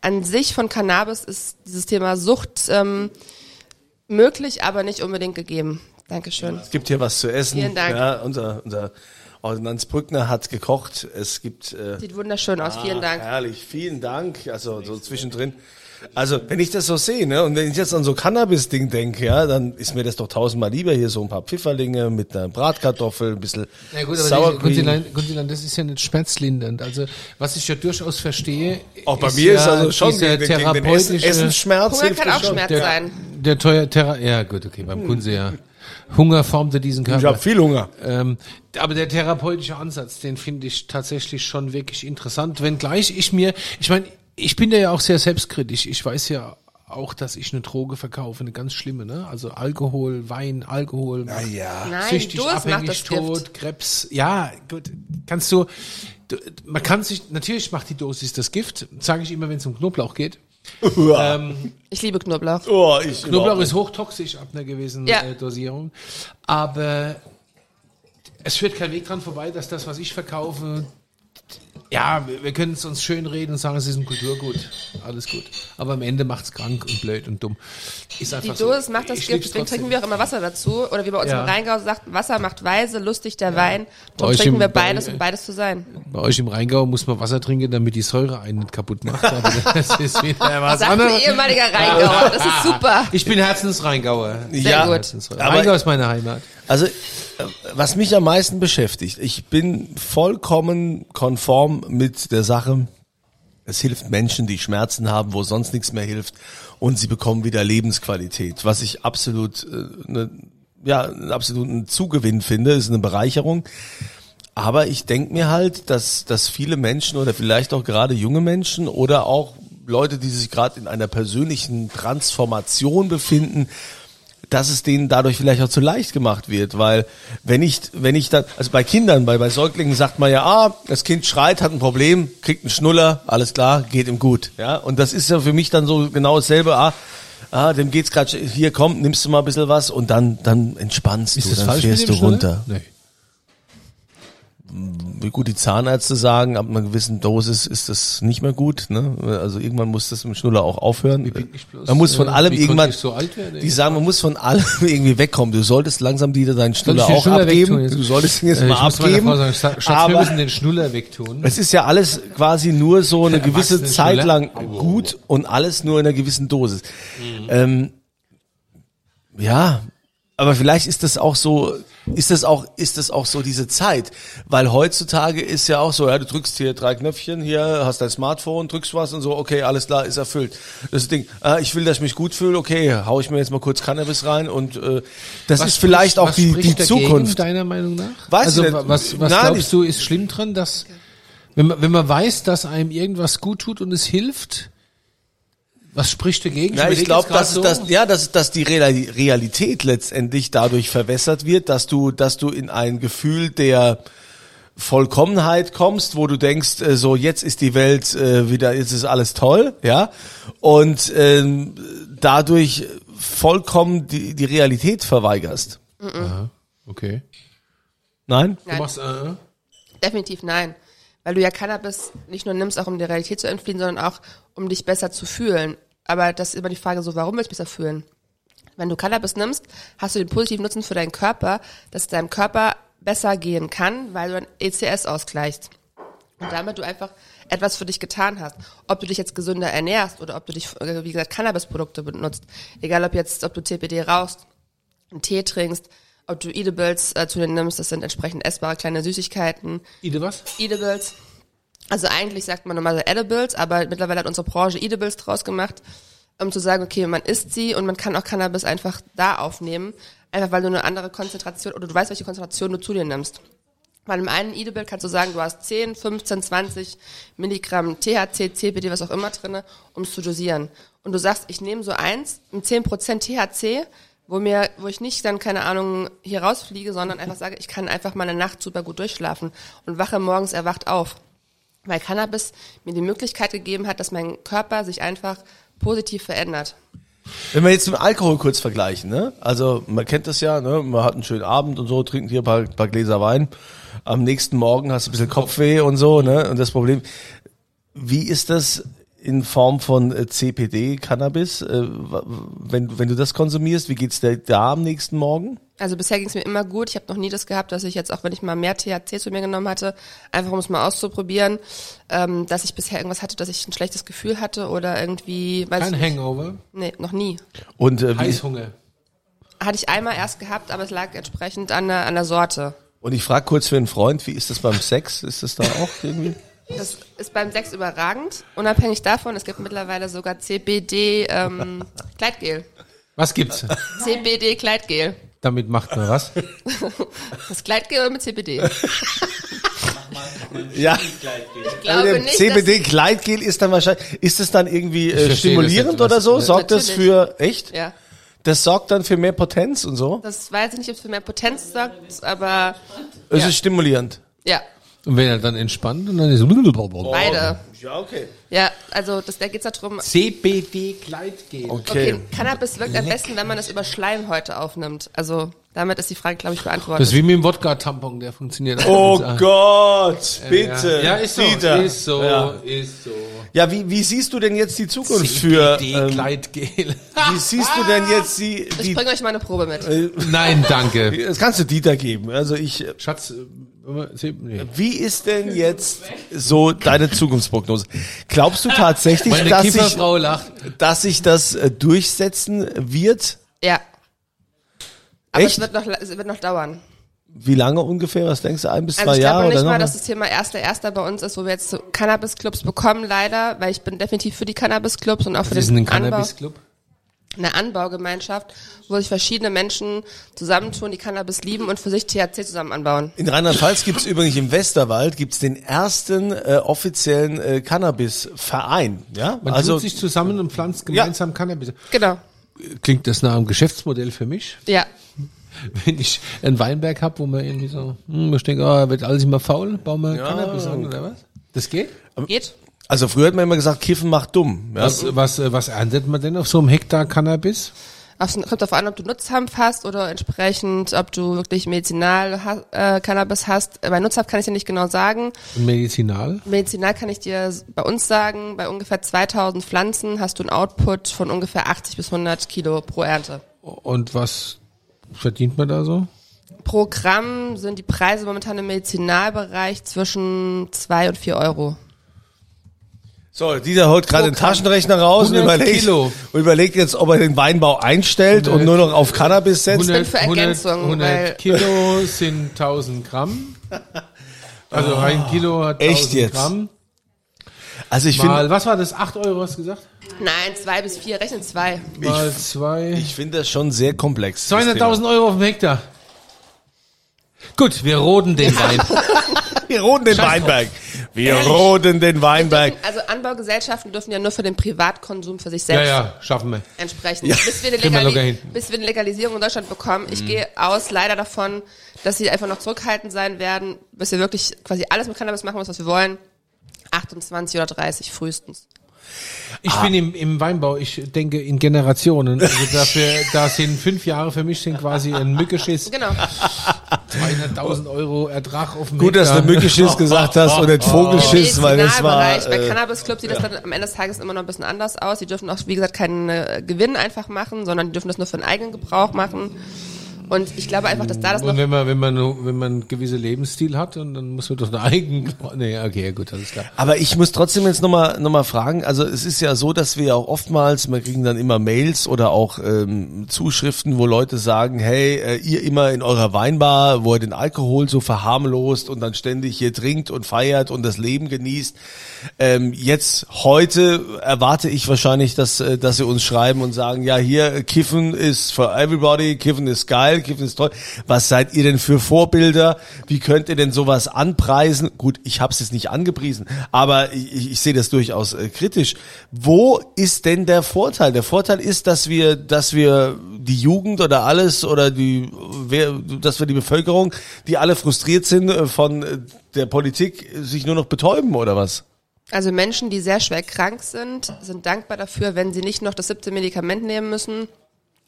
[0.02, 3.12] an sich von Cannabis ist dieses Thema Sucht ähm,
[4.08, 5.80] möglich, aber nicht unbedingt gegeben.
[6.08, 6.58] Dankeschön.
[6.58, 7.60] Es gibt hier was zu essen.
[7.60, 7.96] Vielen Dank.
[7.96, 8.92] Ja, unser, unser
[9.44, 11.08] Ordnanz Brückner hat gekocht.
[11.14, 13.22] Es gibt äh, Sieht wunderschön aus, vielen Ah, Dank.
[13.22, 14.48] Herrlich, vielen Dank.
[14.48, 15.54] Also so zwischendrin.
[16.16, 19.26] Also wenn ich das so sehe, ne, und wenn ich jetzt an so Cannabis-Ding denke,
[19.26, 22.48] ja, dann ist mir das doch tausendmal lieber hier so ein paar Pfifferlinge mit einer
[22.48, 24.58] Bratkartoffel, ein bisschen Ja gut, aber.
[24.58, 26.82] Gunzilan, Gunzilan, das ist ja nicht schmerzlindernd.
[26.82, 27.06] Also
[27.38, 30.50] was ich ja durchaus verstehe, Auch bei mir ist ja also schon dieser gegen, gegen
[30.50, 32.02] den Essen, therapeutische, Essensschmerz.
[32.02, 32.54] Hunger kann auch schon.
[32.54, 33.12] Schmerz der, sein.
[33.36, 35.54] der teuer, Thera ja gut, okay, beim Kunze ja.
[36.18, 37.38] Hunger formte diesen Ich habe Körper.
[37.38, 37.90] viel Hunger.
[38.04, 38.38] Ähm,
[38.78, 42.62] aber der therapeutische Ansatz, den finde ich tatsächlich schon wirklich interessant.
[42.62, 44.06] Wenngleich ich mir, ich meine,
[44.40, 45.86] ich bin da ja auch sehr selbstkritisch.
[45.86, 49.28] Ich weiß ja auch, dass ich eine Droge verkaufe, eine ganz schlimme, ne?
[49.28, 51.86] Also Alkohol, Wein, Alkohol, macht ja.
[51.90, 54.08] Nein, süchtig, abhängig, tot, Krebs.
[54.10, 54.92] Ja, gut.
[55.28, 55.66] Kannst du,
[56.30, 59.66] du, man kann sich, natürlich macht die Dosis das Gift, sage ich immer, wenn es
[59.68, 60.40] um Knoblauch geht.
[60.98, 62.68] Ähm, Ich liebe Knoblauch.
[62.68, 65.22] Oh, ich Knoblauch ist hochtoxisch ab einer gewissen Ja.
[65.22, 65.92] äh, Dosierung.
[66.48, 67.16] Aber
[68.44, 70.86] es führt kein Weg dran vorbei, dass das, was ich verkaufe,
[71.92, 74.70] ja, wir, wir können es uns schön reden und sagen, es ist ein Kulturgut.
[75.04, 75.44] Alles gut.
[75.78, 77.58] Aber am Ende macht's krank und blöd und dumm.
[78.20, 79.66] Ist einfach Die Dosis macht das Gift, deswegen trotzdem.
[79.66, 80.88] trinken wir auch immer Wasser dazu.
[80.92, 81.42] Oder wie bei uns Ja.
[81.42, 83.86] im Rheingau sagt, Wasser macht weise, lustig der Wein.
[83.86, 85.84] Bei Darum trinken im- wir bei- beides, um beides zu sein.
[86.12, 89.24] Bei euch im Rheingau muss man Wasser trinken, damit die Säure einen nicht kaputt macht.
[89.26, 89.42] Aber
[89.74, 91.24] das ist wieder was Sagt ein anderes.
[91.26, 93.08] ehemaliger Rheingauer, das ist super.
[93.12, 94.38] Ich bin Herzensrheingauer.
[94.52, 94.94] Ja, gut.
[94.94, 95.48] Herzensrheingauer.
[95.48, 96.42] Aber- Rheingau ist meine Heimat.
[96.68, 96.86] Also,
[97.74, 102.88] was mich am meisten beschäftigt, ich bin vollkommen konform mit der Sache,
[103.66, 106.34] es hilft Menschen, die Schmerzen haben, wo sonst nichts mehr hilft
[106.80, 110.30] und sie bekommen wieder Lebensqualität, was ich absolut äh, ne,
[110.84, 113.64] ja, einen absoluten Zugewinn finde, ist eine Bereicherung.
[114.56, 118.88] Aber ich denke mir halt, dass, dass viele Menschen oder vielleicht auch gerade junge Menschen
[118.88, 119.54] oder auch
[119.86, 123.68] Leute, die sich gerade in einer persönlichen Transformation befinden,
[124.50, 127.06] dass es denen dadurch vielleicht auch zu leicht gemacht wird, weil
[127.44, 130.76] wenn ich, wenn ich dann, also bei Kindern, bei, bei Säuglingen sagt man ja, ah,
[130.88, 134.76] das Kind schreit, hat ein Problem, kriegt einen Schnuller, alles klar, geht ihm gut, ja,
[134.76, 136.94] und das ist ja für mich dann so genau dasselbe, ah,
[137.52, 140.78] ah, dem geht's gerade, hier komm, nimmst du mal ein bisschen was und dann, dann
[140.78, 142.64] entspannst Ist du, das dann fährst du runter.
[142.68, 142.82] Nee.
[144.72, 149.16] Wie gut die Zahnärzte sagen, ab einer gewissen Dosis ist das nicht mehr gut, ne,
[149.42, 151.32] also irgendwann muss das dem Schnuller auch aufhören.
[151.88, 153.60] Man muss von äh, allem irgendwann, so werden?
[153.62, 155.52] die sagen, man muss von allem irgendwie wegkommen.
[155.52, 157.90] Du solltest langsam wieder deinen Schnuller auch Schnuller abgeben.
[157.90, 159.54] Du solltest ihn jetzt Äh, mal ich muss meiner abgeben.
[159.54, 161.40] Sagen, Schatz, wir aber müssen den Schnuller wegtun.
[161.44, 166.00] es ist ja alles quasi nur so eine gewisse Zeit lang gut und alles nur
[166.00, 166.82] in einer gewissen Dosis.
[167.50, 167.92] Ähm,
[169.38, 169.82] ja,
[170.38, 171.74] aber vielleicht ist das auch so,
[172.16, 174.12] ist das auch, ist das auch so diese Zeit,
[174.46, 178.10] weil heutzutage ist ja auch so, ja, du drückst hier drei Knöpfchen, hier hast dein
[178.10, 180.58] Smartphone, drückst was und so, okay, alles klar, ist erfüllt.
[180.92, 183.52] Das Ding, ah, ich will, dass ich mich gut fühle, okay, hau ich mir jetzt
[183.52, 185.02] mal kurz Cannabis rein und äh,
[185.48, 187.40] das ist vielleicht spricht- auch was die, die dagegen, Zukunft.
[187.40, 188.10] deiner Meinung nach?
[188.30, 188.88] Weiß also ich nicht.
[188.88, 190.86] was, was Nein, glaubst ich- du ist schlimm dran, dass
[191.56, 194.70] wenn man, wenn man weiß, dass einem irgendwas gut tut und es hilft,
[195.94, 196.76] was spricht dagegen?
[196.76, 197.62] Ja, ich glaube, dass, so.
[197.62, 202.50] dass, ja, dass, dass die Real- Realität letztendlich dadurch verwässert wird, dass du, dass du
[202.50, 204.04] in ein Gefühl der
[204.78, 209.04] Vollkommenheit kommst, wo du denkst, äh, so jetzt ist die Welt äh, wieder, jetzt ist
[209.04, 210.12] alles toll, ja,
[210.62, 211.76] und ähm,
[212.20, 215.80] dadurch vollkommen die, die Realität verweigerst.
[216.88, 217.24] okay.
[218.28, 218.58] Nein?
[218.64, 219.34] Du machst äh,
[220.04, 220.76] Definitiv nein.
[221.30, 224.20] Weil du ja Cannabis nicht nur nimmst, auch um der Realität zu entfliehen, sondern auch,
[224.56, 225.78] um dich besser zu fühlen.
[226.06, 228.04] Aber das ist immer die Frage so, warum willst du besser fühlen?
[228.78, 229.64] Wenn du Cannabis nimmst,
[230.00, 231.62] hast du den positiven Nutzen für deinen Körper,
[231.92, 235.70] dass es deinem Körper besser gehen kann, weil du ein ECS ausgleichst.
[236.40, 237.12] Und damit du einfach
[237.48, 238.56] etwas für dich getan hast.
[238.88, 242.46] Ob du dich jetzt gesünder ernährst oder ob du dich, äh, wie gesagt, Cannabisprodukte benutzt.
[242.82, 244.48] Egal ob jetzt, ob du CBD rauchst,
[245.12, 245.90] einen Tee trinkst,
[246.30, 249.82] ob du Edibles äh, zu dir nimmst, das sind entsprechend essbare kleine Süßigkeiten.
[250.02, 250.44] Ide was?
[250.60, 251.16] Edibles.
[251.90, 255.82] Also eigentlich sagt man normalerweise Edibles, aber mittlerweile hat unsere Branche Edibles draus gemacht,
[256.40, 259.94] um zu sagen, okay, man isst sie und man kann auch Cannabis einfach da aufnehmen,
[260.32, 263.42] einfach weil du eine andere Konzentration oder du weißt, welche Konzentration du zu dir nimmst.
[264.06, 266.98] Weil im einen Edible kannst du sagen, du hast 10, 15, 20
[267.38, 269.64] Milligramm THC, CBD, was auch immer drinne,
[269.94, 270.70] um es zu dosieren.
[271.04, 273.88] Und du sagst, ich nehme so eins, ein 10% THC,
[274.30, 277.88] wo mir, wo ich nicht dann, keine Ahnung, hier rausfliege, sondern einfach sage, ich kann
[277.88, 279.52] einfach mal eine Nacht super gut durchschlafen
[279.88, 281.16] und wache morgens erwacht auf.
[281.84, 282.52] Weil Cannabis
[282.86, 285.38] mir die Möglichkeit gegeben hat, dass mein Körper sich einfach
[285.80, 286.76] positiv verändert.
[287.54, 289.34] Wenn wir jetzt mit Alkohol kurz vergleichen, ne?
[289.40, 290.84] Also man kennt das ja, ne?
[290.84, 293.48] Man hat einen schönen Abend und so, trinkt hier ein paar, paar Gläser Wein.
[294.04, 296.48] Am nächsten Morgen hast du ein bisschen Kopfweh und so, ne?
[296.50, 297.02] Und das Problem,
[297.96, 298.84] wie ist das
[299.22, 301.62] in Form von äh, CPD, Cannabis?
[301.62, 305.60] Äh, wenn, wenn du das konsumierst, wie geht's dir da am nächsten Morgen?
[305.80, 306.90] Also bisher ging es mir immer gut.
[306.90, 309.20] Ich habe noch nie das gehabt, dass ich jetzt, auch wenn ich mal mehr THC
[309.20, 309.96] zu mir genommen hatte,
[310.32, 311.60] einfach um es mal auszuprobieren,
[312.10, 315.84] ähm, dass ich bisher irgendwas hatte, dass ich ein schlechtes Gefühl hatte oder irgendwie, weiß
[315.84, 316.12] Kein ich nicht.
[316.18, 316.56] Hangover.
[316.74, 317.38] Nee, noch nie.
[317.78, 318.72] Und äh, wie, Heißhunger.
[319.62, 322.76] Hatte ich einmal erst gehabt, aber es lag entsprechend an der, an der Sorte.
[323.02, 325.24] und ich frage kurz für einen Freund, wie ist das beim Sex?
[325.24, 326.36] Ist das da auch irgendwie?
[326.78, 328.44] Das ist beim Sex überragend.
[328.56, 331.84] Unabhängig davon, es gibt mittlerweile sogar CBD ähm,
[332.18, 332.64] Kleidgel.
[333.16, 333.66] Was gibt's?
[334.04, 335.16] CBD Kleidgel.
[335.42, 336.32] Damit macht man was?
[337.50, 338.62] Das Kleidgel mit CBD.
[340.74, 340.98] Ja.
[341.02, 345.36] Ich glaube Also nicht, CBD Gleitgel ist dann wahrscheinlich, ist es dann irgendwie äh, verstehe
[345.36, 346.40] stimulierend das jetzt, oder was- so?
[346.40, 347.08] Sorgt das Natürlich.
[347.10, 347.70] für echt?
[347.70, 347.94] dass, ja.
[348.44, 350.20] Das sorgt dann für mehr Potenz und so?
[350.24, 352.76] Das weiß ich nicht, ob es für mehr Potenz sorgt, aber
[353.30, 353.48] Es Ja.
[353.50, 354.22] ist stimulierend.
[354.46, 354.62] ja,
[355.06, 357.60] Und wenn er dann entspannt und dann ist beide.
[357.82, 358.28] Ja, okay.
[358.50, 361.70] Ja, also das, da geht's darum, CBD Kleidgel.
[361.70, 362.14] Okay.
[362.14, 365.10] okay, Cannabis wirkt am besten, wenn man es über Schleimhäute aufnimmt.
[365.14, 367.02] Also damit ist die Frage, glaube ich, beantwortet.
[367.02, 368.86] Das ist wie mit dem Wodka-Tampon, der funktioniert.
[368.86, 369.20] Oh.
[369.38, 371.02] Gott, bitte.
[371.04, 371.84] Ja, ist so, Dieter.
[371.84, 373.12] ist so, Ja, ist so.
[373.54, 376.10] ja wie, wie siehst du denn jetzt die Zukunft für, CBD ähm,
[377.32, 379.88] wie siehst du denn jetzt die, ich die bringe euch mal eine Probe mit.
[380.32, 381.26] Nein, danke.
[381.28, 382.30] das kannst du Dieter geben.
[382.32, 383.36] Also ich, äh, Schatz, äh.
[384.76, 387.86] Wie ist denn jetzt so deine Zukunftsprognose?
[388.28, 389.98] Glaubst du tatsächlich, dass sich,
[390.78, 393.38] dass sich das äh, durchsetzen wird?
[393.64, 393.80] Ja.
[395.32, 395.58] Aber Echt?
[395.58, 396.82] es wird noch, es wird noch dauern.
[397.28, 398.26] Wie lange ungefähr?
[398.26, 398.72] Was denkst du?
[398.72, 400.92] Ein bis Also zwei ich Jahre glaube oder nicht mal, dass das Thema erster erster
[400.92, 404.46] bei uns ist, wo wir jetzt so Cannabis-Clubs bekommen, leider, weil ich bin definitiv für
[404.46, 406.10] die Cannabis-Clubs und auch für sind den ein Anbau.
[406.10, 406.56] Cannabis-Club.
[407.38, 408.54] Eine Anbaugemeinschaft,
[408.88, 410.04] wo sich verschiedene Menschen
[410.36, 413.12] zusammentun, die Cannabis lieben und für sich THC zusammen anbauen.
[413.18, 419.04] In Rheinland-Pfalz gibt es übrigens im Westerwald gibt's den ersten äh, offiziellen äh, Cannabis-Verein.
[419.16, 421.72] Ja, Man also tut sich zusammen und pflanzt gemeinsam Cannabis.
[421.92, 422.18] Genau.
[422.82, 424.58] klingt das nach einem Geschäftsmodell für mich.
[424.66, 424.86] Ja,
[425.86, 429.24] Wenn ich einen Weinberg hab, wo man irgendwie so, hm, ich denke, oh, wird alles
[429.24, 431.26] immer faul, bauen wir Cannabis an oder was?
[431.54, 431.90] Das geht?
[432.28, 432.54] geht.
[432.90, 434.72] Also früher hat man immer gesagt, Kiffen macht dumm.
[434.76, 434.82] Ja?
[434.82, 437.72] Was, was, äh, was erntet man denn auf so einem Hektar Cannabis?
[438.18, 443.00] Aufs, kommt darauf an, ob du Nutzhanf hast oder entsprechend, ob du wirklich Medizinal äh,
[443.00, 443.80] Cannabis hast.
[443.82, 445.32] Bei Nutzhanf kann ich dir nicht genau sagen.
[445.56, 446.42] Medizinal?
[446.46, 451.10] Medizinal kann ich dir bei uns sagen, bei ungefähr 2000 Pflanzen hast du einen Output
[451.10, 453.42] von ungefähr 80 bis 100 Kilo pro Ernte.
[453.62, 454.58] Und was
[455.14, 456.08] verdient man da so?
[456.64, 461.78] Pro Gramm sind die Preise momentan im Medizinalbereich zwischen 2 und 4 Euro.
[463.40, 464.36] So, dieser holt gerade den.
[464.36, 466.12] Taschenrechner raus und 100 überlegt, Kilo.
[466.34, 469.88] und überlegt jetzt, ob er den Weinbau einstellt 100 und nur noch auf Cannabis setzt.
[469.88, 473.56] bin für Ergänzung, 100 weil- Kilo sind 1000 Gramm.
[474.70, 476.34] Also ein Kilo hat 1000 echt jetzt?
[476.34, 476.68] Gramm.
[477.90, 478.92] Also ich Mal, finde, was war das?
[478.94, 479.84] 8 Euro hast du gesagt?
[480.20, 481.80] Nein, 2 bis 4, rechne 2.
[482.02, 482.92] Mal zwei.
[482.92, 484.50] ich finde das schon sehr komplex.
[484.50, 485.82] das 200.000 Euro auf dem Hektar.
[487.56, 488.82] Gut, wir roden den Wein.
[489.70, 490.68] Wir roden den Weinberg.
[491.14, 492.76] Wir roden den Weinberg.
[492.84, 496.62] Also Anbaugesellschaften dürfen ja nur für den Privatkonsum für sich ja, selbst ja, schaffen wir.
[496.78, 497.28] entsprechen.
[497.28, 500.08] Bis, wir wir bis wir eine Legalisierung in Deutschland bekommen.
[500.12, 501.62] Ich gehe aus leider davon,
[502.04, 505.58] dass sie einfach noch zurückhaltend sein werden, bis wir wirklich quasi alles mit Cannabis machen,
[505.58, 506.18] was wir wollen.
[506.92, 508.68] 28 oder 30 frühestens.
[509.62, 509.82] Ich Ah.
[509.84, 512.40] bin im, im Weinbau, ich denke in Generationen.
[512.42, 515.92] Also dafür, da sind fünf Jahre für mich sind quasi ein Mückeschiss.
[515.92, 516.12] Genau.
[516.12, 519.52] 200.000 Euro Ertrag auf dem Gut, dass du Hektar.
[519.54, 522.20] Mückeschiss gesagt hast und nicht Vogelschiss, weil das war...
[522.24, 522.50] Medizinalbereich.
[522.50, 524.64] Bei Äh, Cannabis Club sieht das dann am Ende des Tages immer noch ein bisschen
[524.64, 525.20] anders aus.
[525.20, 528.28] Die dürfen auch, wie gesagt, keinen äh, Gewinn einfach machen, sondern die dürfen das nur
[528.28, 529.52] für den eigenen Gebrauch machen.
[530.30, 532.16] Und ich glaube einfach, dass da das noch Und wenn man, wenn man,
[532.46, 536.12] wenn man einen gewissen Lebensstil hat, und dann muss man doch eine eigen, nee, okay,
[536.12, 536.66] gut, alles klar.
[536.76, 539.98] Aber ich muss trotzdem jetzt nochmal noch mal fragen, also es ist ja so, dass
[539.98, 544.38] wir ja auch oftmals, wir kriegen dann immer Mails oder auch ähm, Zuschriften, wo Leute
[544.38, 549.00] sagen, hey, äh, ihr immer in eurer Weinbar, wo ihr den Alkohol so verharmlost und
[549.00, 551.76] dann ständig hier trinkt und feiert und das Leben genießt.
[552.38, 557.18] Ähm, jetzt, heute erwarte ich wahrscheinlich, dass, äh, dass sie uns schreiben und sagen, ja,
[557.18, 560.72] hier, Kiffen ist for everybody, Kiffen ist geil, Kiffen ist toll.
[561.08, 562.78] Was seid ihr denn für Vorbilder?
[563.08, 564.92] Wie könnt ihr denn sowas anpreisen?
[564.98, 568.96] Gut, ich habe es jetzt nicht angepriesen, aber ich, ich, sehe das durchaus äh, kritisch.
[569.32, 571.12] Wo ist denn der Vorteil?
[571.12, 575.32] Der Vorteil ist, dass wir, dass wir die Jugend oder alles oder die,
[575.68, 577.14] wer, dass wir die Bevölkerung,
[577.48, 579.20] die alle frustriert sind äh, von äh,
[579.56, 581.86] der Politik, sich nur noch betäuben oder was?
[582.32, 586.08] Also Menschen, die sehr schwer krank sind, sind dankbar dafür, wenn sie nicht noch das
[586.08, 587.48] siebte Medikament nehmen müssen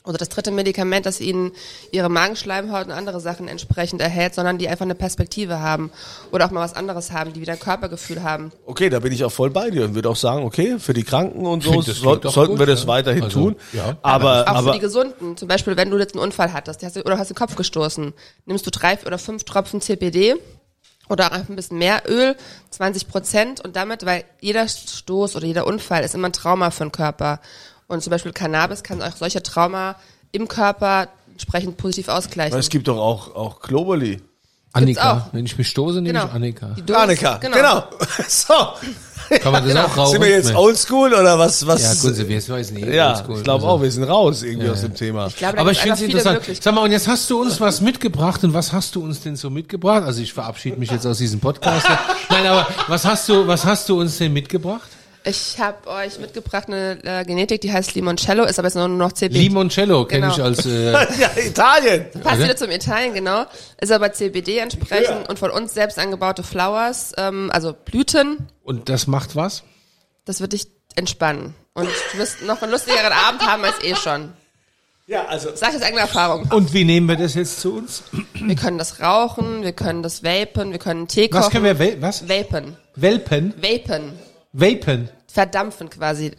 [0.03, 1.51] oder das dritte Medikament, das ihnen
[1.91, 5.91] ihre Magenschleimhaut und andere Sachen entsprechend erhält, sondern die einfach eine Perspektive haben
[6.31, 8.51] oder auch mal was anderes haben, die wieder ein Körpergefühl haben.
[8.65, 11.03] Okay, da bin ich auch voll bei dir und würde auch sagen, okay, für die
[11.03, 12.87] Kranken und so soll, sollten gut, wir das ja.
[12.87, 13.55] weiterhin Also, tun.
[13.73, 13.97] ja.
[14.01, 16.95] Aber, Auch für aber die Gesunden, zum Beispiel, wenn du jetzt einen Unfall hattest hast
[16.95, 18.13] du- oder hast den Kopf gestoßen,
[18.45, 20.35] nimmst du drei oder fünf Tropfen CBD
[21.09, 22.35] oder auch einfach ein bisschen mehr Öl,
[22.71, 26.85] 20 Prozent und damit, weil jeder Stoß oder jeder Unfall ist immer ein Trauma für
[26.85, 27.39] den Körper.
[27.91, 29.97] Und zum Beispiel Cannabis kann auch solche Trauma
[30.31, 32.57] im Körper entsprechend positiv ausgleichen.
[32.57, 34.21] es gibt doch auch, auch Globally.
[34.73, 35.33] Annika, auch.
[35.33, 36.27] wenn ich mich stoße, nehme genau.
[36.27, 36.67] ich Annika.
[36.77, 37.83] Die Dosis, Annika, genau.
[38.29, 38.53] So.
[39.39, 40.11] Kann man das auch rauchen?
[40.11, 41.67] Sind wir jetzt oldschool oder was?
[41.67, 42.87] was Ja, gut, wir weiß nicht.
[42.87, 43.37] ja, oldschool.
[43.39, 45.27] ich glaube Also- auch, wir sind raus irgendwie aus dem Thema.
[45.27, 46.41] Ich glaube, da Aber ich finde es interessant.
[46.61, 49.35] Sag mal, und jetzt hast du uns was mitgebracht und was hast du uns denn
[49.35, 50.03] so mitgebracht?
[50.03, 51.85] Also ich verabschiede mich jetzt aus diesem Podcast.
[52.29, 54.89] Nein, aber was hast du, was hast du uns denn mitgebracht?
[55.23, 59.11] Ich habe euch mitgebracht eine äh, Genetik, die heißt Limoncello, ist aber jetzt nur noch
[59.11, 59.39] CBD.
[59.41, 60.33] Limoncello kenne Genau.
[60.35, 62.05] ich als äh, Ja, Italien.
[62.23, 63.45] Passt wieder zum Italien, genau.
[63.79, 68.47] Ist aber CBD entsprechend und von uns selbst angebaute Flowers, ähm, also Blüten.
[68.63, 69.61] und das macht was?
[70.25, 71.53] Das wird dich entspannen.
[71.73, 74.33] Und du wirst noch einen lustigeren Abend haben als eh schon.
[75.07, 76.49] Ja, also Sag aus eigener Erfahrung.
[76.51, 78.03] Und wie nehmen wir das jetzt zu uns?
[78.33, 81.43] Wir können das rauchen, wir können das vapen, wir können Tee kochen.
[81.43, 82.27] Was können wir wel was?
[82.27, 82.75] Vapen.
[82.95, 83.53] Welpen?
[83.61, 84.13] Vapen.
[84.53, 85.09] Vapen.
[85.27, 86.31] Verdampfen quasi.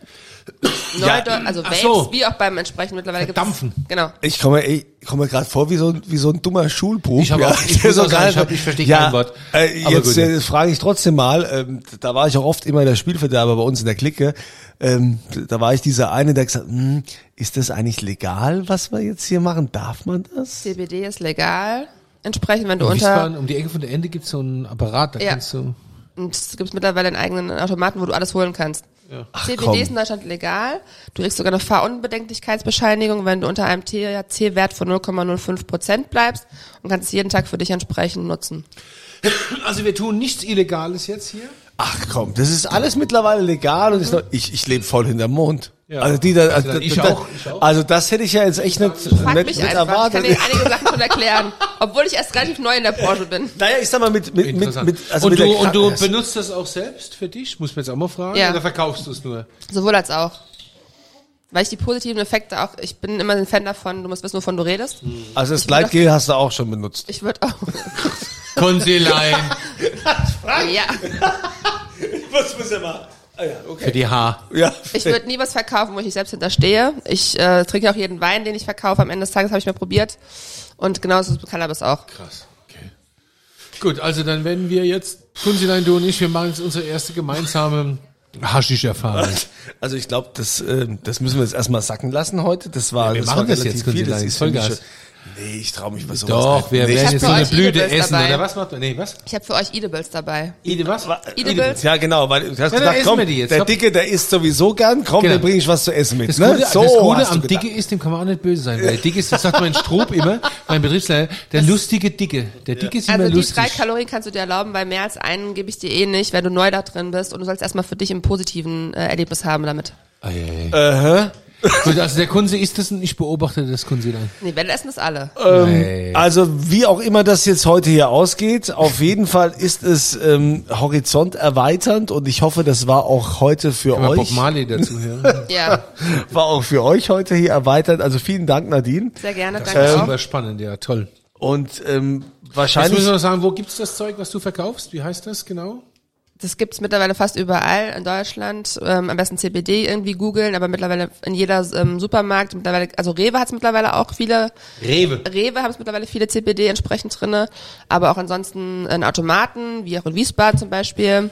[0.98, 2.09] Ja, Neudeutsch, also ach Vapes, so.
[2.12, 3.72] wie auch beim entsprechenden mittlerweile gibt's- Verdampfen.
[3.88, 4.11] Genau.
[4.20, 7.22] ich komme ich komme mir gerade vor wie so ein wie so ein dummer Schulbuch.
[7.22, 9.33] Ich habe auch- ich muss auch sagen, ich hab- ich verstehe ja, kein Wort.
[9.55, 10.18] Äh, Aber jetzt gut.
[10.18, 11.48] äh, frage ich trotzdem mal.
[11.51, 14.35] Ähm, da war ich auch oft immer der Spielverderber bei uns in der Clique.
[14.79, 17.05] Ähm, da war ich dieser eine, der gesagt, hm,
[17.37, 19.70] ist das eigentlich legal, was wir jetzt hier machen?
[19.72, 20.62] Darf man das?
[20.62, 21.87] CBD ist legal.
[22.25, 24.66] Entsprechend, wenn du In unter Wiesbaden, um die Ecke von der Ende gibt's so einen
[24.66, 25.31] Apparat, da Ja.
[25.31, 25.75] kannst du.
[26.16, 28.85] Und es gibt mittlerweile einen eigenen Automaten, wo du alles holen kannst.
[29.33, 29.79] Ach, CBD komm.
[29.79, 30.81] ist in Deutschland legal.
[31.14, 36.46] Du kriegst sogar eine Fahrunbedenklichkeitsbescheinigung, wenn du unter einem THC-Wert von 0,05 Prozent bleibst
[36.83, 38.64] und kannst es jeden Tag für dich entsprechend nutzen.
[39.64, 41.48] Also wir tun nichts Illegales jetzt hier.
[41.77, 45.33] Ach komm, das ist alles mittlerweile legal und ist noch, ich, ich lebe voll hinterm
[45.33, 45.72] Mond.
[46.00, 47.61] Also die da, also, ich da- auch, ich auch.
[47.61, 49.88] also das hätte ich ja jetzt echt nicht, Frag nicht, mich nicht einfach.
[49.88, 50.26] erwartet.
[50.26, 51.52] Ich kann dir einige Sachen schon erklären.
[51.81, 53.50] Obwohl ich erst relativ neu in der Branche bin.
[53.59, 56.37] Naja, ich sag mal mit mit mit, mit also und, mit du, und du benutzt
[56.37, 57.61] das auch selbst für dich?
[57.61, 58.38] Muss man jetzt auch mal fragen.
[58.38, 58.50] Ja.
[58.50, 59.46] Oder verkaufst du es nur?
[59.70, 60.33] Sowohl als auch.
[61.50, 64.38] Weil ich die positiven Effekte auch, ich bin immer ein Fan davon, du musst wissen,
[64.38, 65.02] wovon du redest.
[65.35, 67.05] also das Gleitgel hast du auch schon benutzt.
[67.09, 67.52] Ich würde auch,
[68.55, 69.35] Konsilein
[70.72, 70.85] ja,
[72.33, 73.09] Was muss er mal?
[73.37, 73.85] Ah, ja, okay.
[73.85, 74.47] für die Haar.
[74.53, 74.75] Ja.
[74.92, 76.92] ich würde nie was verkaufen, wo ich nicht selbst hinterstehe.
[77.07, 79.01] Ich äh, trinke auch jeden Wein, den ich verkaufe.
[79.01, 80.18] Am Ende des Tages habe ich mal probiert.
[80.77, 82.07] Und genauso ist es mit Cannabis auch.
[82.07, 82.47] Krass.
[82.68, 82.90] Okay.
[83.81, 87.12] Gut, also dann werden wir jetzt, Kunzilein, du und ich, wir machen jetzt unsere erste
[87.14, 87.99] gemeinsame
[88.42, 89.29] Haschisch-Erfahrung.
[89.81, 92.68] Also ich glaube, das, ähm, das müssen wir jetzt erstmal sacken lassen heute.
[92.68, 94.05] Das war, Ja, wir das machen war das relativ jetzt, viel.
[94.05, 94.79] Das Kunzilein, ist für mich Vollgas.
[94.79, 94.87] schon-
[95.39, 96.73] Nee, ich traue mich bei sowas Doch, nicht.
[96.73, 98.27] wir werden jetzt so eine Blüte Edibles essen, dabei.
[98.29, 98.73] oder was macht?
[98.73, 99.17] Nee, was?
[99.25, 100.53] Ich habe für euch Edibles dabei.
[100.65, 101.07] Ede, was?
[101.37, 101.83] Edibles?
[101.83, 103.67] Ja, genau, weil du hast gedacht, essen komm, die der Komm.
[103.67, 105.35] Dicke, der isst sowieso gern, komm, Genau.
[105.35, 106.29] dann bringe ich was zu essen mit.
[106.29, 106.49] Das ne?
[106.49, 106.83] Gute, so
[107.15, 107.47] das Gute am.
[107.47, 108.79] Dicke ist, dem kann man auch nicht böse sein.
[108.81, 112.47] Weil der Dicke ist, das sagt mein Strob immer, mein Betriebsleiter, der lustige Dicke.
[112.67, 113.57] Der Dicke ist immer Also die lustig.
[113.57, 116.33] drei Kalorien kannst du dir erlauben, weil mehr als einen gebe ich dir eh nicht,
[116.33, 119.07] wenn du neu da drin bist und du sollst erstmal für dich ein positiven äh,
[119.07, 119.93] Erlebnis haben damit.
[120.21, 120.77] Ei, ei, ei.
[120.77, 121.33] Aha.
[121.85, 124.29] Gut, also der Kunze isst das und ich beobachte das Kunzilein.
[124.40, 125.31] Nee, wenn essen es alle.
[125.44, 130.16] Ähm, Also wie auch immer das jetzt heute hier ausgeht, auf jeden Fall ist es
[130.16, 134.33] ähm, Horizont erweiternd und ich hoffe, das war auch heute für Kann man Bob euch,
[134.33, 135.22] Marley dazu hören.
[135.48, 135.85] Ja,
[136.31, 138.01] war auch für euch heute hier erweiternd.
[138.03, 139.12] Also vielen Dank, Nadine.
[139.20, 141.09] sehr gerne, Das danke ist super spannend, ja, toll.
[141.38, 144.92] Und ähm, Jetzt wahrscheinlich müssen wir noch sagen, wo gibt's das Zeug, was du verkaufst?
[144.92, 145.83] Wie heißt das genau?
[146.42, 148.78] Das gibt's mittlerweile fast überall in Deutschland.
[148.83, 153.38] Ähm, am besten CBD irgendwie googeln, aber mittlerweile in jeder ähm, Supermarkt, mittlerweile, also Rewe
[153.38, 154.50] hat's mittlerweile auch viele,
[154.83, 155.22] Rewe.
[155.33, 157.48] Rewe haben es mittlerweile viele CBD entsprechend drinne,
[157.88, 161.31] aber auch ansonsten in Automaten, wie auch in Wiesbaden zum Beispiel.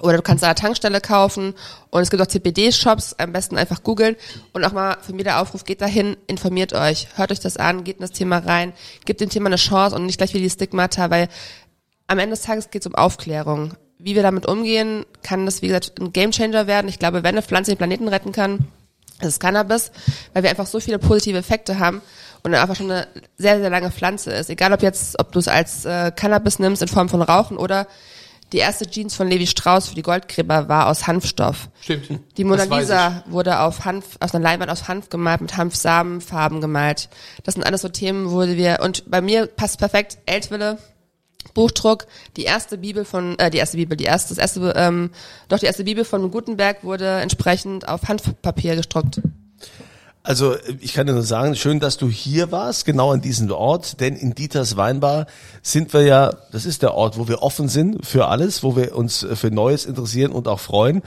[0.00, 1.54] Oder du kannst an der Tankstelle kaufen
[1.90, 4.16] und es gibt auch CBD-Shops, am besten einfach googeln
[4.52, 7.84] und auch mal für mich der Aufruf, geht dahin, informiert euch, hört euch das an,
[7.84, 8.72] geht in das Thema rein,
[9.04, 11.28] gebt dem Thema eine Chance und nicht gleich wie die Stigmata, weil
[12.06, 13.74] am Ende des Tages geht es um Aufklärung.
[14.02, 16.88] Wie wir damit umgehen, kann das, wie gesagt, ein Gamechanger werden.
[16.88, 18.68] Ich glaube, wenn eine Pflanze den Planeten retten kann,
[19.20, 19.92] ist es Cannabis,
[20.32, 22.00] weil wir einfach so viele positive Effekte haben
[22.42, 24.50] und einfach schon eine sehr, sehr lange Pflanze ist.
[24.50, 27.86] Egal ob jetzt, ob du es als äh, Cannabis nimmst in Form von Rauchen oder
[28.52, 31.68] die erste Jeans von Levi Strauss für die Goldgräber war aus Hanfstoff.
[31.80, 32.20] Stimmt.
[32.36, 37.08] Die Mona Lisa wurde auf Hanf, auf einer Leinwand aus Hanf gemalt, mit Hanfsamenfarben gemalt.
[37.44, 40.78] Das sind alles so Themen, wo wir, und bei mir passt perfekt Eltville,
[41.54, 45.10] Buchdruck, die erste Bibel von, äh, die erste Bibel, die erste, das erste, ähm,
[45.48, 49.20] doch die erste Bibel von Gutenberg wurde entsprechend auf Hanfpapier gedruckt.
[50.22, 54.00] Also ich kann dir nur sagen, schön, dass du hier warst, genau an diesem Ort,
[54.00, 55.24] denn in Dieters Weinbar
[55.62, 58.94] sind wir ja, das ist der Ort, wo wir offen sind für alles, wo wir
[58.94, 61.00] uns für Neues interessieren und auch freuen,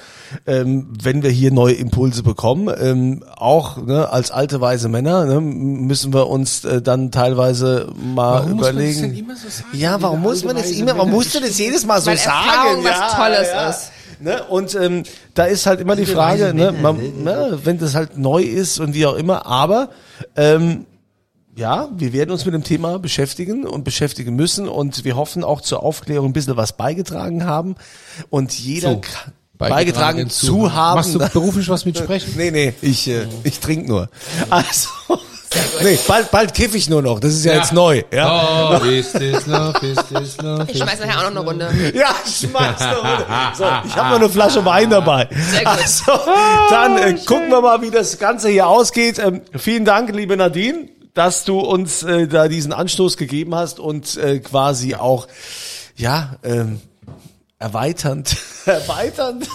[0.48, 2.74] ähm, wenn wir hier neue Impulse bekommen.
[2.76, 8.40] Ähm, auch ne, als alte weise Männer ne, müssen wir uns äh, dann teilweise mal
[8.40, 9.02] Warum muss man das überlegen.
[9.02, 9.70] denn immer so sagen?
[9.74, 12.48] Ja, warum muss man das immer, warum musst du das jedes Mal so Weil sagen?
[12.48, 13.92] Erfahrung was Tolles ist.
[14.24, 14.44] Ne?
[14.44, 18.42] Und ähm, da ist halt immer die Frage, ne, man, ne, wenn das halt neu
[18.42, 19.90] ist und wie auch immer, aber
[20.38, 20.86] ähm,
[21.56, 25.62] ja, wir werden uns mit dem Thema beschäftigen und beschäftigen müssen und wir hoffen auch
[25.62, 27.76] zur Aufklärung ein bisschen was beigetragen haben
[28.30, 30.96] und jeder So, ka- beigetragen, zu haben.
[30.96, 32.34] Machst du beruflich was mit Sprechen?
[32.38, 34.10] Nee, nee, ich, äh, ich trinke nur.
[34.50, 34.90] Also,
[35.82, 37.20] nee, bald, bald kiff ich nur noch.
[37.20, 38.04] Das ist ja, jetzt neu.
[38.14, 40.66] Ja, Oh, ist this love, ist this love.
[40.70, 41.94] Ich schmeiß nachher auch noch eine Runde.
[41.96, 43.26] ja schmeiß eine Runde.
[43.58, 45.28] So, ich habe noch eine Flasche Wein dabei.
[45.52, 45.68] Sehr gut.
[45.68, 46.12] Also,
[46.70, 49.20] dann äh, gucken wir mal, wie das Ganze hier ausgeht.
[49.20, 54.18] Ähm, vielen Dank, liebe Nadine, dass du uns äh, da diesen Anstoß gegeben hast und
[54.18, 55.28] äh, quasi auch,
[55.96, 56.82] ja, ähm,
[57.64, 59.48] erweiternd, erweiternd.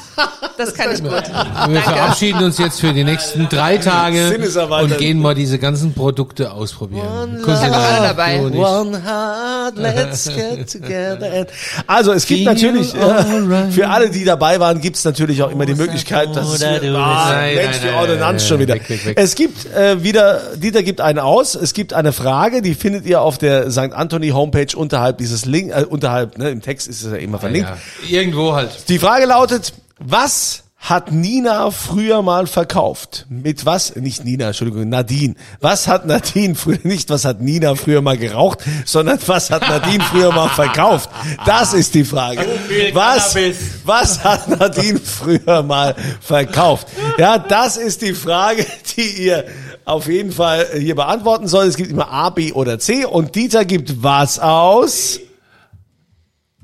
[0.56, 1.12] Das kann ich gut.
[1.12, 4.34] Wir verabschieden uns jetzt für die nächsten drei Tage
[4.82, 7.40] und gehen mal diese ganzen Produkte ausprobieren.
[7.44, 8.40] Dabei.
[8.40, 11.46] One heart, let's get together.
[11.86, 15.66] Also es gibt natürlich, äh, für alle, die dabei waren, gibt es natürlich auch immer
[15.66, 18.74] die Möglichkeit, dass es ah, Nein, Mensch, nein, die nein, schon wieder.
[18.74, 19.18] weg, weg, weg.
[19.20, 23.20] Es gibt äh, wieder, Dieter gibt eine aus, es gibt eine Frage, die findet ihr
[23.20, 23.92] auf der St.
[23.92, 27.68] Anthony Homepage unterhalb dieses Link, äh, unterhalb, ne, im Text ist es ja immer verlinkt.
[27.68, 27.76] Ja,
[28.08, 28.88] irgendwo halt.
[28.88, 33.26] Die Frage lautet, was hat Nina früher mal verkauft?
[33.28, 33.96] Mit was?
[33.96, 35.34] Nicht Nina, Entschuldigung, Nadine.
[35.60, 40.02] Was hat Nadine früher, nicht was hat Nina früher mal geraucht, sondern was hat Nadine
[40.04, 41.10] früher mal verkauft?
[41.44, 42.46] Das ist die Frage.
[42.92, 43.36] Was,
[43.84, 46.88] was hat Nadine früher mal verkauft?
[47.18, 48.64] Ja, das ist die Frage,
[48.96, 49.44] die ihr
[49.84, 51.68] auf jeden Fall hier beantworten sollt.
[51.68, 55.18] Es gibt immer A, B oder C und Dieter gibt was aus?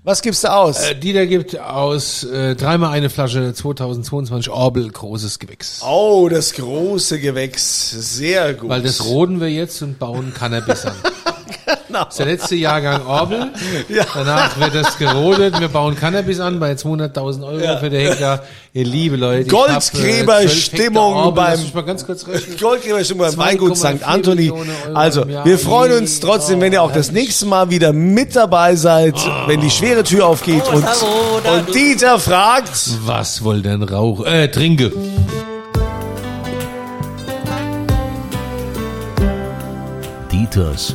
[0.06, 0.82] Was gibst du aus?
[0.82, 5.80] Äh, Dieter gibt aus äh, dreimal eine Flasche 2022 Orbel großes Gewächs.
[5.82, 7.90] oh, das große Gewächs.
[7.90, 8.68] Sehr gut.
[8.68, 10.92] Weil das roden wir jetzt und bauen Cannabis an.
[11.86, 12.04] Genau.
[12.04, 13.50] Das ist der letzte Jahrgang Orbel.
[13.88, 14.04] Ja.
[14.14, 15.60] Danach wird das gerodet.
[15.60, 17.76] Wir bauen Cannabis an bei 200.000 Euro Ja.
[17.78, 18.40] für den Hektar.
[18.72, 19.42] Ihr liebe Leute.
[19.42, 21.44] äh, Goldgräberstimmung 12 Hektar Orbel.
[21.44, 22.58] beim-.
[22.58, 24.02] Goldgeberstimmung beim 2,4 Weingut St.
[24.02, 24.52] Anthony.
[24.94, 29.14] Also, wir freuen uns trotzdem, wenn ihr auch das nächste Mal wieder mit dabei seid,
[29.46, 32.70] wenn die schwere Tür aufgeht und, und Dieter fragt,
[33.04, 34.24] Was wohl denn Rauch?
[34.24, 34.90] Äh, trinke.
[40.30, 40.94] Dieters